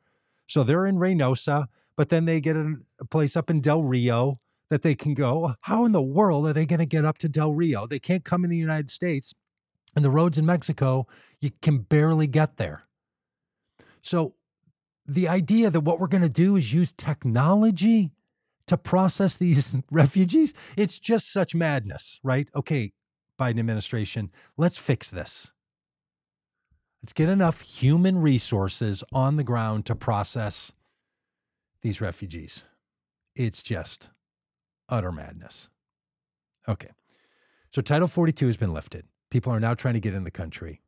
[0.45, 2.75] So they're in Reynosa, but then they get a,
[3.09, 4.37] place up in Del Rio
[4.69, 5.53] that they can go.
[5.61, 7.87] How in the world are they going to get up to Del Rio?
[7.87, 9.33] They can't come in the United States.
[9.95, 11.07] And the roads in Mexico,
[11.39, 12.83] you can barely get there.
[14.01, 14.35] So
[15.05, 18.11] the idea that what we're going to do is use technology
[18.67, 22.49] to process these refugees, it's just such madness, right?
[22.55, 22.93] Okay,
[23.39, 25.51] Biden administration, let's fix this.
[27.01, 30.73] Let's get enough human resources on the ground to process
[31.85, 32.65] these refugees.
[33.35, 34.09] It's just
[34.89, 35.69] utter madness.
[36.67, 36.89] Okay.
[37.71, 39.05] So Title 42 has been lifted.
[39.29, 40.81] People are now trying to get in the country.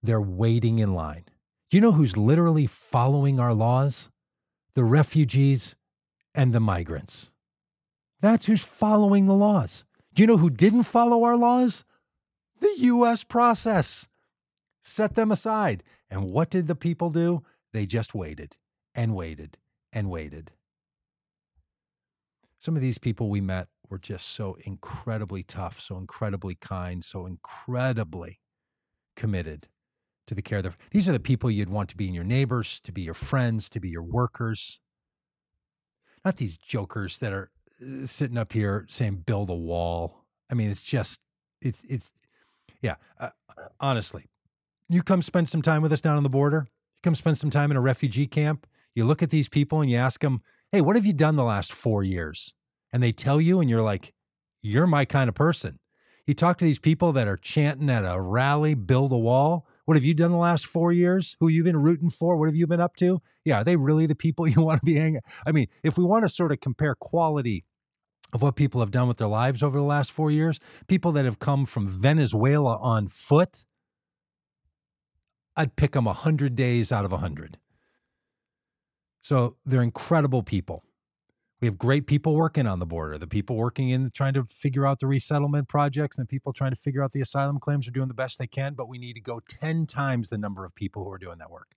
[0.00, 1.24] They're waiting in line.
[1.72, 4.10] You know who's literally following our laws?
[4.74, 5.74] The refugees
[6.36, 7.32] and the migrants.
[8.20, 9.84] That's who's following the laws.
[10.14, 11.84] Do you know who didn't follow our laws?
[12.60, 14.06] The US process.
[14.82, 15.82] Set them aside.
[16.08, 17.42] And what did the people do?
[17.72, 18.56] They just waited
[18.94, 19.58] and waited
[19.92, 20.52] and waited.
[22.58, 27.24] Some of these people we met were just so incredibly tough, so incredibly kind, so
[27.24, 28.40] incredibly
[29.16, 29.68] committed
[30.26, 32.24] to the care of the, these are the people you'd want to be in your
[32.24, 34.78] neighbors, to be your friends, to be your workers.
[36.24, 40.24] Not these jokers that are uh, sitting up here saying build a wall.
[40.50, 41.20] I mean, it's just
[41.62, 42.12] it's it's
[42.82, 42.96] yeah.
[43.18, 43.30] Uh,
[43.80, 44.26] honestly,
[44.88, 46.66] you come spend some time with us down on the border.
[46.96, 48.66] You come spend some time in a refugee camp.
[48.94, 51.44] You look at these people and you ask them, "Hey, what have you done the
[51.44, 52.54] last 4 years?"
[52.92, 54.14] And they tell you and you're like,
[54.62, 55.78] "You're my kind of person."
[56.28, 59.66] You talk to these people that are chanting at a rally, build a wall.
[59.86, 61.36] What have you done the last four years?
[61.40, 62.36] Who you been rooting for?
[62.36, 63.22] What have you been up to?
[63.46, 65.22] Yeah, are they really the people you want to be hanging?
[65.46, 67.64] I mean, if we want to sort of compare quality
[68.34, 71.24] of what people have done with their lives over the last four years, people that
[71.24, 73.64] have come from Venezuela on foot,
[75.56, 77.56] I'd pick them 100 days out of 100.
[79.28, 80.84] So they're incredible people.
[81.60, 83.18] We have great people working on the border.
[83.18, 86.70] The people working in trying to figure out the resettlement projects and the people trying
[86.70, 89.12] to figure out the asylum claims are doing the best they can, but we need
[89.12, 91.74] to go 10 times the number of people who are doing that work.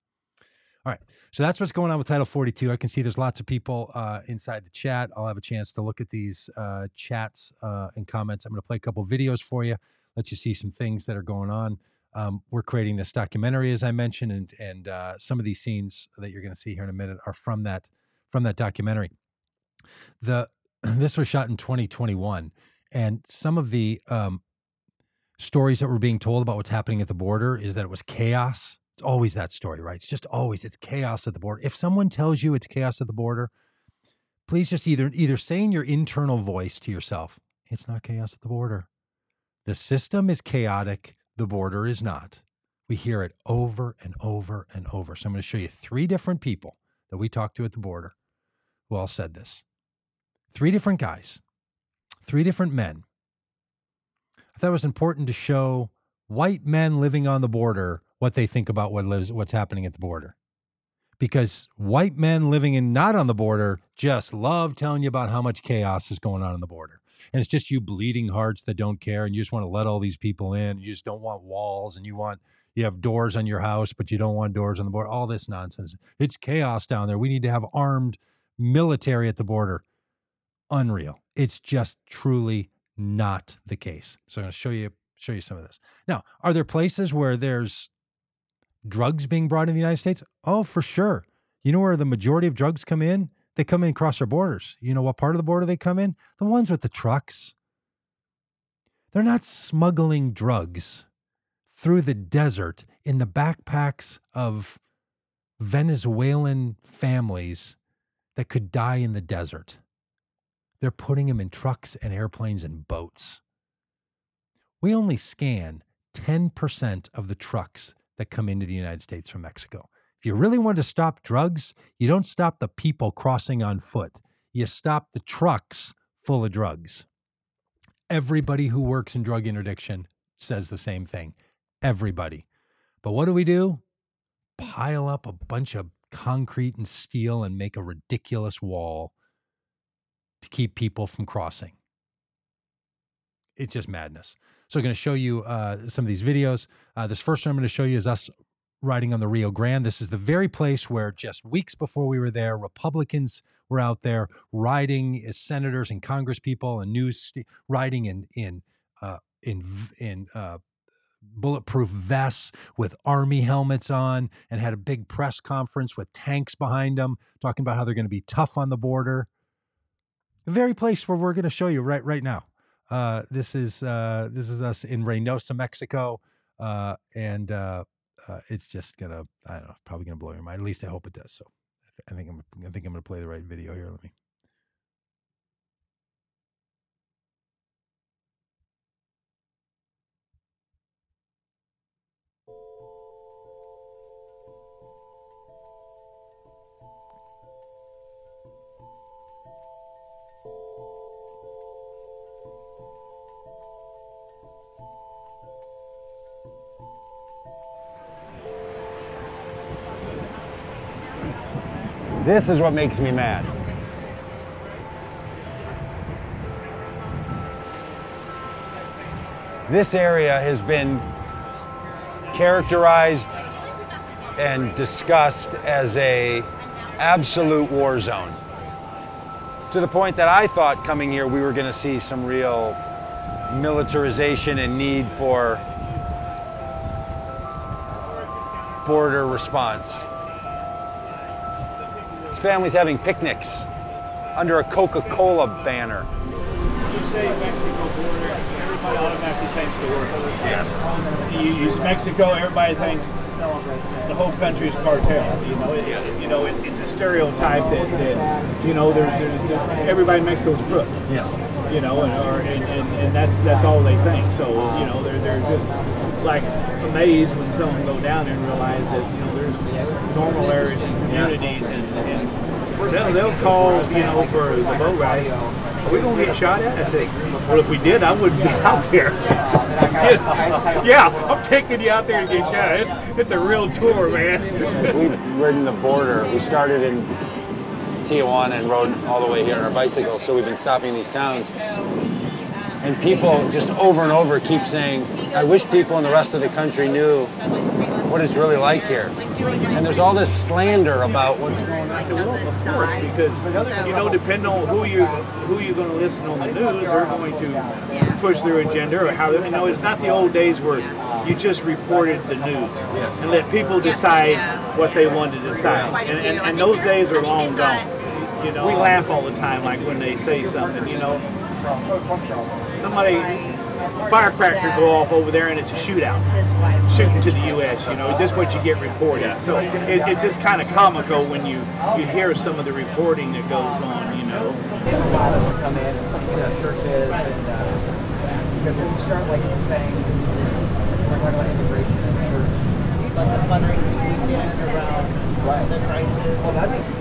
[0.86, 1.02] All right.
[1.32, 2.72] So that's what's going on with Title 42.
[2.72, 5.10] I can see there's lots of people uh, inside the chat.
[5.18, 8.46] I'll have a chance to look at these uh, chats uh, and comments.
[8.46, 9.76] I'm going to play a couple videos for you,
[10.16, 11.80] let you see some things that are going on.
[12.13, 16.10] Um, we're creating this documentary, as I mentioned, and and uh, some of these scenes
[16.17, 17.89] that you're going to see here in a minute are from that
[18.30, 19.12] from that documentary.
[20.21, 20.50] The
[20.84, 22.52] this was shot in 2021,
[22.91, 24.41] and some of the um,
[25.38, 28.02] stories that were being told about what's happening at the border is that it was
[28.02, 28.78] chaos.
[28.95, 29.95] It's always that story, right?
[29.95, 31.62] It's just always it's chaos at the border.
[31.63, 33.50] If someone tells you it's chaos at the border,
[34.47, 38.41] please just either either say in your internal voice to yourself, "It's not chaos at
[38.41, 38.88] the border."
[39.65, 41.15] The system is chaotic.
[41.38, 42.39] The border is not.
[42.88, 45.15] We hear it over and over and over.
[45.15, 46.78] So I'm going to show you three different people
[47.10, 48.15] that we talked to at the border
[48.89, 49.63] who all said this.
[50.52, 51.39] Three different guys,
[52.24, 53.04] three different men.
[54.38, 55.89] I thought it was important to show
[56.28, 59.94] white men living on the border what they think about what lives what's happening at
[59.94, 60.36] the border.
[61.17, 65.41] Because white men living in not on the border just love telling you about how
[65.41, 67.01] much chaos is going on on the border.
[67.34, 69.88] And it's just you bleeding hearts that don't care and you just want to let
[69.88, 70.79] all these people in.
[70.79, 72.39] You just don't want walls and you want
[72.74, 75.09] you have doors on your house, but you don't want doors on the border.
[75.09, 75.95] All this nonsense.
[76.19, 77.17] It's chaos down there.
[77.17, 78.17] We need to have armed
[78.57, 79.84] military at the border
[80.69, 81.19] unreal.
[81.36, 84.17] It's just truly not the case.
[84.28, 85.80] So I'm going to show you show you some of this.
[86.07, 87.89] Now, are there places where there's
[88.88, 90.24] drugs being brought in the United States?
[90.43, 91.26] Oh, for sure.
[91.63, 93.30] You know where the majority of drugs come in?
[93.56, 94.78] They come in across our borders.
[94.80, 96.16] You know what part of the border they come in?
[96.39, 97.54] The ones with the trucks.
[99.12, 101.06] They're not smuggling drugs
[101.70, 104.80] through the desert in the backpacks of
[105.60, 107.76] Venezuelan families
[108.36, 109.80] that could die in the desert.
[110.80, 113.41] They're putting them in trucks and airplanes and boats.
[114.82, 115.84] We only scan
[116.16, 119.89] 10% of the trucks that come into the United States from Mexico.
[120.22, 124.22] If you really want to stop drugs, you don't stop the people crossing on foot.
[124.53, 127.07] you stop the trucks full of drugs.
[128.07, 130.07] Everybody who works in drug interdiction
[130.38, 131.34] says the same thing.
[131.82, 132.45] Everybody.
[133.01, 133.80] But what do we do?
[134.59, 139.13] Pile up a bunch of concrete and steel and make a ridiculous wall
[140.43, 141.72] to keep people from crossing.
[143.55, 144.36] It's just madness.
[144.67, 146.67] So I'm going to show you uh, some of these videos.
[146.95, 148.30] Uh, this first one I'm going to show you is us
[148.82, 149.86] riding on the Rio Grande.
[149.86, 154.01] This is the very place where just weeks before we were there, Republicans were out
[154.01, 157.34] there riding as senators and congresspeople and news
[157.67, 158.63] riding in in
[159.01, 159.63] uh, in
[159.99, 160.57] in uh,
[161.21, 166.97] bulletproof vests with army helmets on and had a big press conference with tanks behind
[166.97, 169.27] them talking about how they're going to be tough on the border
[170.45, 172.45] the very place where we're going to show you right right now
[172.91, 176.19] uh, this is uh, this is us in Reynosa, Mexico,
[176.59, 177.49] uh, and
[178.28, 180.61] uh, it's just gonna I don't know probably gonna blow your mind.
[180.61, 181.32] At least I hope it does.
[181.34, 181.45] So
[182.09, 183.89] I think I'm I think I'm gonna play the right video here.
[183.89, 184.11] Let me.
[212.32, 213.45] This is what makes me mad.
[219.69, 221.01] This area has been
[222.34, 223.27] characterized
[224.38, 226.41] and discussed as a
[226.99, 228.34] absolute war zone.
[229.73, 232.77] To the point that I thought coming here we were going to see some real
[233.55, 235.59] militarization and need for
[238.88, 240.01] border response
[242.42, 243.64] families having picnics
[244.36, 246.06] under a Coca-Cola banner.
[246.26, 248.28] You say Mexico border,
[248.62, 250.08] everybody automatically thinks the word.
[250.42, 251.34] Yes.
[251.34, 253.06] You use Mexico, everybody thinks
[254.08, 255.48] the whole country is cartel.
[255.48, 259.48] You know, it, you know, it, it's a stereotype that, that you know, there, there,
[259.48, 260.88] there, everybody in Mexico is a crook.
[261.10, 261.30] Yes.
[261.72, 264.32] You know, and, or, and, and, and that's that's all they think.
[264.34, 265.67] So you know, they're they're just
[266.24, 266.43] like
[266.84, 270.95] amazed when someone go down there and realize that you know there's normal areas and
[271.05, 275.28] communities and, and they'll, they'll call you know for the boat ride.
[275.28, 276.78] Are we gonna get shot at?
[276.78, 277.05] I say,
[277.47, 279.11] well, if we did, I wouldn't be out there.
[280.86, 282.80] yeah, I'm taking you out there to get shot.
[282.80, 284.41] It's, it's a real tour, man.
[284.97, 286.30] We've ridden the border.
[286.32, 287.01] We started in
[288.12, 290.22] Tijuana and rode all the way here on our bicycles.
[290.22, 291.49] So we've been stopping these towns.
[292.84, 296.41] And people just over and over keep saying, I wish people in the rest of
[296.41, 297.26] the country knew
[298.12, 299.14] what it's really like here.
[299.39, 303.01] And there's all this slander about what's going on.
[303.01, 306.86] Because you know, depending on who you who you're going to listen on the news,
[306.86, 309.32] they're going to push their agenda or how.
[309.32, 310.80] You know, it's not the old days where
[311.26, 312.78] you just reported the news
[313.22, 314.36] and let people decide
[314.78, 316.07] what they want to decide.
[316.07, 318.01] And, and, and those days are long gone.
[318.44, 320.88] You know, we laugh all the time, like when they say something.
[320.88, 321.20] You know,
[322.82, 323.16] somebody
[324.10, 326.22] firecracker go off over there and it's a shootout,
[326.96, 327.86] shooting to the U.S.
[327.88, 329.39] You know, just what you get reported.
[329.46, 329.70] So it,
[330.08, 331.58] it's just kind of comical when you
[331.98, 334.18] you hear some of the reporting that goes on.
[334.18, 334.52] You know.
[335.62, 337.92] come in and some sort of churches and uh,
[338.60, 339.94] because when you start like saying
[341.10, 347.01] we're talking about immigration in church, but the fundraising weekend around the crisis.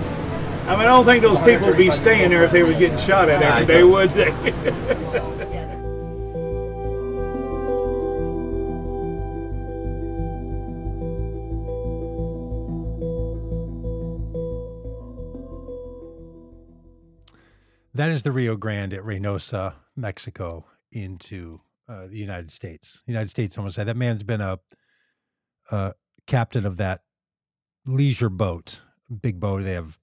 [0.67, 2.99] I mean, I don't think those people would be staying there if they were getting
[2.99, 5.31] shot at every day, would they?
[17.93, 21.59] That is the Rio Grande at Reynosa, Mexico, into
[21.89, 23.03] uh, the United States.
[23.05, 24.59] The United States, almost said that man's been a,
[25.69, 25.93] a
[26.25, 27.01] captain of that
[27.85, 28.81] leisure boat,
[29.21, 29.63] big boat.
[29.63, 29.99] They have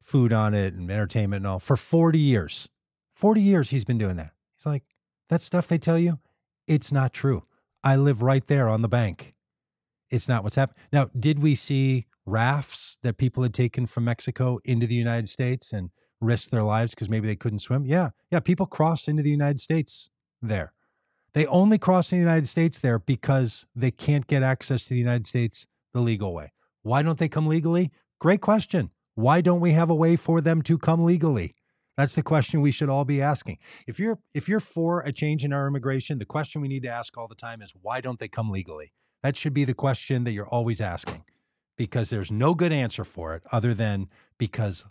[0.00, 2.68] food on it and entertainment and all for 40 years.
[3.12, 4.32] 40 years he's been doing that.
[4.56, 4.84] He's like,
[5.28, 6.18] that stuff they tell you,
[6.66, 7.42] it's not true.
[7.82, 9.34] I live right there on the bank.
[10.10, 10.82] It's not what's happening.
[10.92, 15.72] Now, did we see rafts that people had taken from Mexico into the United States
[15.72, 15.90] and
[16.20, 17.86] risked their lives because maybe they couldn't swim?
[17.86, 18.10] Yeah.
[18.30, 18.40] Yeah.
[18.40, 20.10] People cross into the United States
[20.42, 20.72] there.
[21.32, 24.98] They only cross in the United States there because they can't get access to the
[24.98, 26.52] United States the legal way.
[26.82, 27.92] Why don't they come legally?
[28.18, 28.90] Great question.
[29.20, 31.54] Why don't we have a way for them to come legally?
[31.98, 33.58] That's the question we should all be asking.
[33.86, 36.88] If you're if you're for a change in our immigration, the question we need to
[36.88, 38.92] ask all the time is why don't they come legally?
[39.22, 41.24] That should be the question that you're always asking
[41.76, 44.08] because there's no good answer for it other than
[44.38, 44.86] because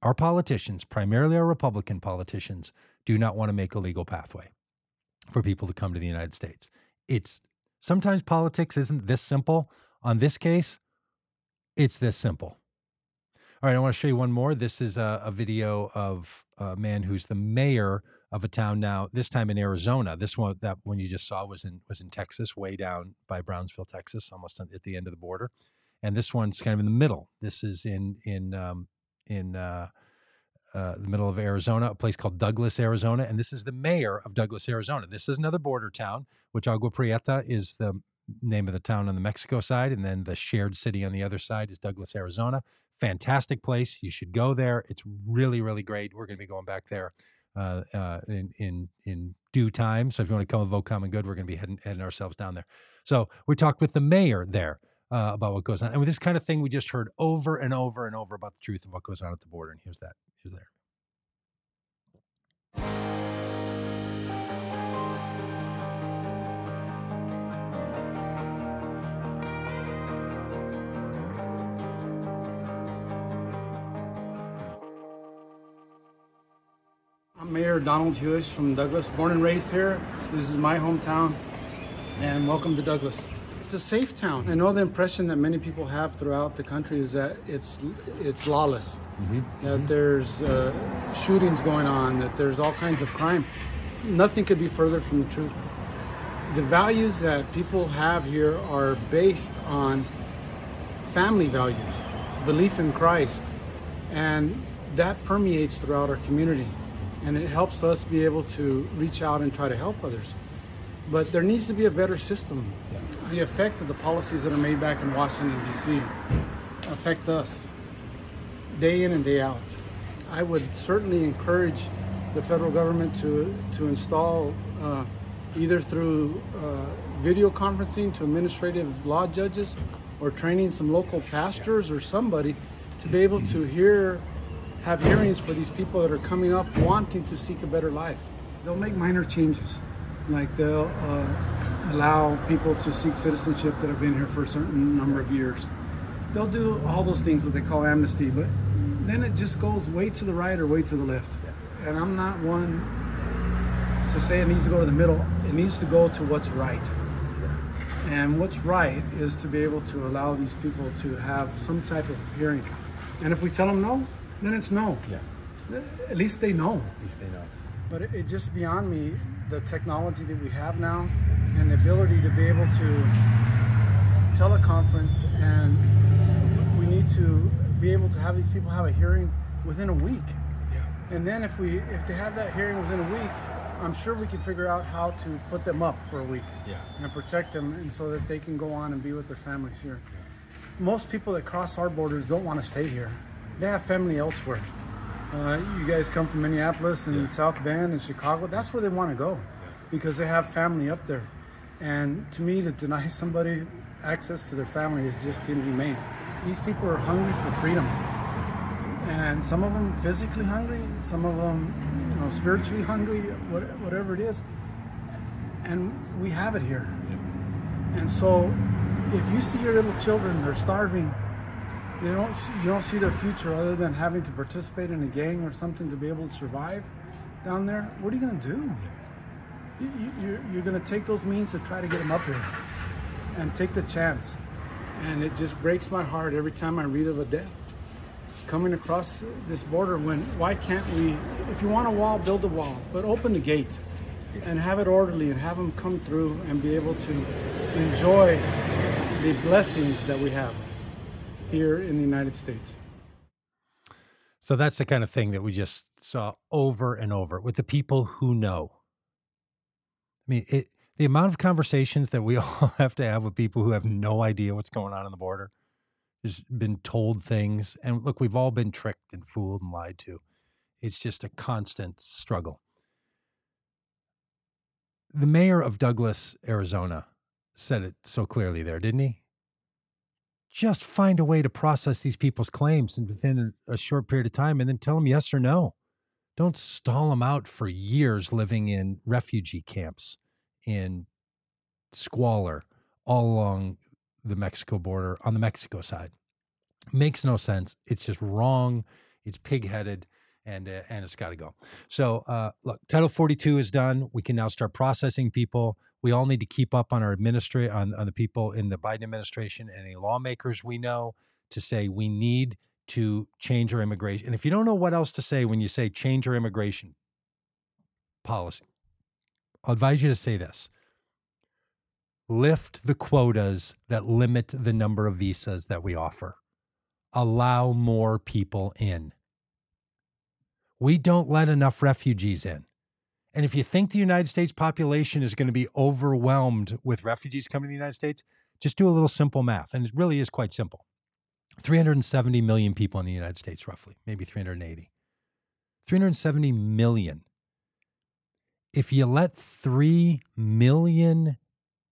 [0.00, 2.72] our politicians, primarily our Republican politicians,
[3.04, 4.48] do not want to make a legal pathway
[5.30, 6.70] for people to come to the United States.
[7.06, 7.42] It's
[7.80, 9.70] sometimes politics isn't this simple.
[10.02, 10.80] On this case,
[11.76, 12.61] it's this simple.
[13.62, 14.56] All right, I want to show you one more.
[14.56, 18.02] This is a, a video of a man who's the mayor
[18.32, 19.08] of a town now.
[19.12, 20.16] This time in Arizona.
[20.16, 23.40] This one that one you just saw was in was in Texas, way down by
[23.40, 25.52] Brownsville, Texas, almost at the end of the border.
[26.02, 27.28] And this one's kind of in the middle.
[27.40, 28.88] This is in in um,
[29.28, 29.90] in uh,
[30.74, 33.26] uh, the middle of Arizona, a place called Douglas, Arizona.
[33.28, 35.06] And this is the mayor of Douglas, Arizona.
[35.08, 38.00] This is another border town, which Agua Prieta is the
[38.42, 39.92] name of the town on the Mexico side.
[39.92, 42.64] And then the shared city on the other side is Douglas, Arizona.
[43.02, 43.98] Fantastic place.
[44.00, 44.84] You should go there.
[44.88, 46.14] It's really, really great.
[46.14, 47.12] We're going to be going back there
[47.56, 50.10] uh, uh, in, in, in due time.
[50.12, 51.80] So if you want to come and vote common good, we're going to be heading,
[51.82, 52.66] heading ourselves down there.
[53.02, 54.78] So we talked with the mayor there.
[55.10, 55.90] Uh, about what goes on.
[55.90, 58.54] And with this kind of thing, we just heard over and over and over about
[58.54, 59.72] the truth of what goes on at the border.
[59.72, 60.68] And here's that Here's there.
[77.52, 80.00] Mayor Donald Huish from Douglas, born and raised here.
[80.32, 81.34] This is my hometown,
[82.20, 83.28] and welcome to Douglas
[83.72, 84.46] it's a safe town.
[84.50, 87.78] I know the impression that many people have throughout the country is that it's
[88.20, 89.40] it's lawless, mm-hmm.
[89.62, 89.86] that mm-hmm.
[89.86, 93.46] there's uh, shootings going on, that there's all kinds of crime.
[94.04, 95.58] Nothing could be further from the truth.
[96.54, 100.04] The values that people have here are based on
[101.12, 101.94] family values,
[102.44, 103.42] belief in Christ,
[104.10, 104.54] and
[104.96, 106.68] that permeates throughout our community,
[107.24, 110.34] and it helps us be able to reach out and try to help others.
[111.10, 112.72] But there needs to be a better system.
[112.92, 113.00] Yeah
[113.32, 116.02] the effect of the policies that are made back in Washington, D.C.
[116.88, 117.66] affect us
[118.78, 119.62] day in and day out.
[120.30, 121.88] I would certainly encourage
[122.34, 124.52] the federal government to, to install
[124.82, 125.06] uh,
[125.56, 126.84] either through uh,
[127.22, 129.78] video conferencing to administrative law judges
[130.20, 132.54] or training some local pastors or somebody
[132.98, 134.20] to be able to hear,
[134.82, 138.26] have hearings for these people that are coming up wanting to seek a better life.
[138.64, 139.78] They'll make minor changes,
[140.28, 144.96] like they'll uh, allow people to seek citizenship that have been here for a certain
[144.96, 145.70] number of years.
[146.32, 148.46] They'll do all those things, what they call amnesty, but
[149.06, 151.32] then it just goes way to the right or way to the left.
[151.86, 152.80] And I'm not one
[154.12, 155.24] to say it needs to go to the middle.
[155.46, 156.82] It needs to go to what's right.
[158.06, 162.08] And what's right is to be able to allow these people to have some type
[162.08, 162.64] of hearing.
[163.22, 164.06] And if we tell them no,
[164.42, 164.98] then it's no.
[165.10, 165.18] Yeah.
[166.08, 166.82] At least they know.
[166.96, 167.44] At least they know.
[167.90, 169.14] But it, it just beyond me
[169.50, 171.08] the technology that we have now
[171.58, 173.02] and the ability to be able to
[174.36, 175.76] teleconference and
[176.78, 179.32] we need to be able to have these people have a hearing
[179.64, 180.22] within a week.
[180.72, 180.84] Yeah.
[181.10, 183.30] And then if we if they have that hearing within a week,
[183.80, 186.78] I'm sure we can figure out how to put them up for a week yeah.
[187.00, 189.80] and protect them and so that they can go on and be with their families
[189.80, 190.00] here.
[190.04, 190.18] Yeah.
[190.78, 193.10] Most people that cross our borders don't want to stay here.
[193.62, 194.60] They have family elsewhere.
[195.32, 197.26] Uh, you guys come from Minneapolis and yeah.
[197.28, 198.48] South Bend and Chicago.
[198.48, 199.38] That's where they want to go
[199.88, 201.22] because they have family up there.
[201.80, 203.64] And to me, to deny somebody
[204.02, 205.96] access to their family is just inhumane.
[206.44, 207.86] These people are hungry for freedom.
[209.06, 213.20] And some of them physically hungry, some of them, you know, spiritually hungry,
[213.52, 214.42] whatever it is.
[215.62, 216.88] And we have it here.
[217.94, 218.52] And so
[219.14, 221.14] if you see your little children, they're starving,
[222.02, 225.42] you don't, you don't see their future other than having to participate in a gang
[225.44, 226.82] or something to be able to survive
[227.44, 228.76] down there, what are you going to do?
[229.80, 232.40] you, you're going to take those means to try to get them up here
[233.36, 234.36] and take the chance.
[235.02, 237.58] And it just breaks my heart every time I read of a death
[238.46, 241.16] coming across this border when why can't we
[241.50, 243.78] if you want a wall build a wall but open the gate
[244.44, 247.24] and have it orderly and have them come through and be able to
[247.76, 248.38] enjoy
[249.22, 250.52] the blessings that we have
[251.52, 252.74] here in the United States.
[254.40, 257.62] So that's the kind of thing that we just saw over and over with the
[257.62, 258.72] people who know
[260.28, 263.62] I mean, it the amount of conversations that we all have to have with people
[263.62, 265.50] who have no idea what's going on in the border
[266.22, 267.76] has been told things.
[267.82, 270.20] And look, we've all been tricked and fooled and lied to.
[270.80, 272.60] It's just a constant struggle.
[275.12, 277.06] The mayor of Douglas, Arizona,
[277.54, 279.21] said it so clearly there, didn't he?
[280.52, 284.60] Just find a way to process these people's claims within a short period of time
[284.60, 285.74] and then tell them yes or no.
[286.36, 290.18] Don't stall them out for years living in refugee camps,
[290.66, 291.06] in
[291.92, 292.64] squalor,
[293.04, 293.78] all along
[294.24, 296.10] the Mexico border on the Mexico side.
[296.92, 297.76] Makes no sense.
[297.86, 298.84] It's just wrong.
[299.24, 300.06] It's pig-headed,
[300.44, 301.54] and uh, and it's got to go.
[301.88, 304.08] So uh, look, Title 42 is done.
[304.12, 305.76] We can now start processing people.
[306.02, 308.78] We all need to keep up on our administra- on, on the people in the
[308.78, 311.14] Biden administration and any lawmakers we know
[311.50, 312.56] to say we need
[312.88, 314.26] to change our immigration.
[314.26, 316.94] And if you don't know what else to say when you say change our immigration
[318.24, 318.64] policy,
[319.64, 320.68] I'll advise you to say this
[322.28, 326.36] lift the quotas that limit the number of visas that we offer,
[327.12, 329.12] allow more people in.
[330.80, 332.64] We don't let enough refugees in.
[333.34, 337.48] And if you think the United States population is going to be overwhelmed with refugees
[337.48, 338.22] coming to the United States,
[338.60, 339.72] just do a little simple math.
[339.72, 340.84] And it really is quite simple
[341.60, 344.90] 370 million people in the United States, roughly, maybe 380.
[345.86, 347.22] 370 million.
[348.72, 351.36] If you let 3 million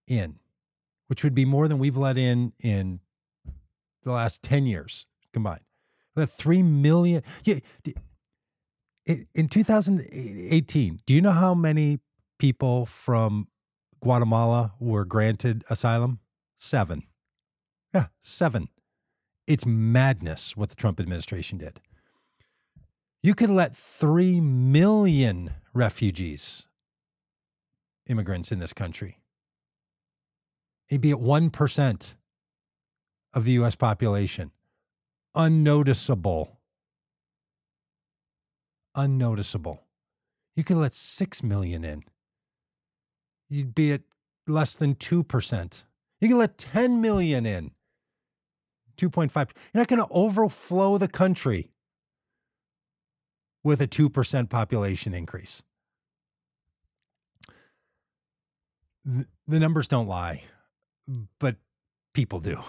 [0.06, 0.38] in,
[1.08, 3.00] which would be more than we've let in in
[4.02, 5.60] the last 10 years combined,
[6.16, 7.22] let 3 million.
[7.44, 7.56] Yeah,
[9.34, 11.98] in 2018, do you know how many
[12.38, 13.48] people from
[14.02, 16.20] Guatemala were granted asylum?
[16.58, 17.04] Seven.
[17.94, 18.68] Yeah, seven.
[19.46, 21.80] It's madness what the Trump administration did.
[23.22, 26.68] You could let 3 million refugees,
[28.08, 29.18] immigrants in this country.
[30.88, 32.14] It'd be at 1%
[33.34, 34.52] of the US population.
[35.34, 36.59] Unnoticeable
[38.94, 39.82] unnoticeable.
[40.56, 42.04] You can let 6 million in.
[43.48, 44.02] You'd be at
[44.46, 45.84] less than 2%.
[46.20, 47.72] You can let 10 million in.
[48.96, 49.34] 2.5.
[49.34, 51.72] You're not going to overflow the country
[53.64, 55.62] with a 2% population increase.
[59.04, 60.42] The numbers don't lie,
[61.38, 61.56] but
[62.12, 62.60] people do.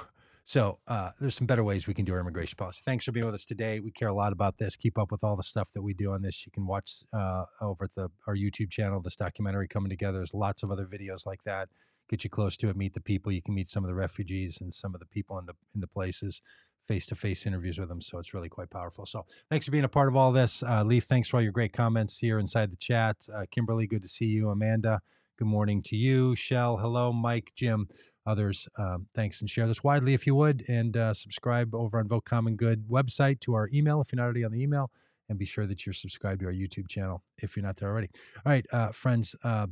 [0.43, 2.81] So uh, there's some better ways we can do our immigration policy.
[2.85, 3.79] Thanks for being with us today.
[3.79, 4.75] We care a lot about this.
[4.75, 6.45] Keep up with all the stuff that we do on this.
[6.45, 10.17] You can watch uh, over at the our YouTube channel this documentary coming together.
[10.17, 11.69] There's lots of other videos like that.
[12.09, 12.75] Get you close to it.
[12.75, 13.31] Meet the people.
[13.31, 15.79] You can meet some of the refugees and some of the people in the in
[15.79, 16.41] the places.
[16.87, 18.01] Face to face interviews with them.
[18.01, 19.05] So it's really quite powerful.
[19.05, 20.63] So thanks for being a part of all this.
[20.63, 23.27] Uh, Leaf, thanks for all your great comments here inside the chat.
[23.33, 24.49] Uh, Kimberly, good to see you.
[24.49, 24.99] Amanda,
[25.37, 26.35] good morning to you.
[26.35, 27.13] Shell, hello.
[27.13, 27.87] Mike, Jim
[28.25, 28.67] others.
[28.77, 32.25] Um, thanks and share this widely if you would, and uh, subscribe over on Vote
[32.25, 34.91] Common Good website to our email if you're not already on the email,
[35.29, 38.09] and be sure that you're subscribed to our YouTube channel if you're not there already.
[38.45, 39.35] All right, uh, friends.
[39.43, 39.67] Uh,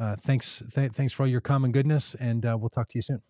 [0.00, 3.02] uh thanks, th- thanks for all your common goodness, and uh, we'll talk to you
[3.02, 3.22] soon.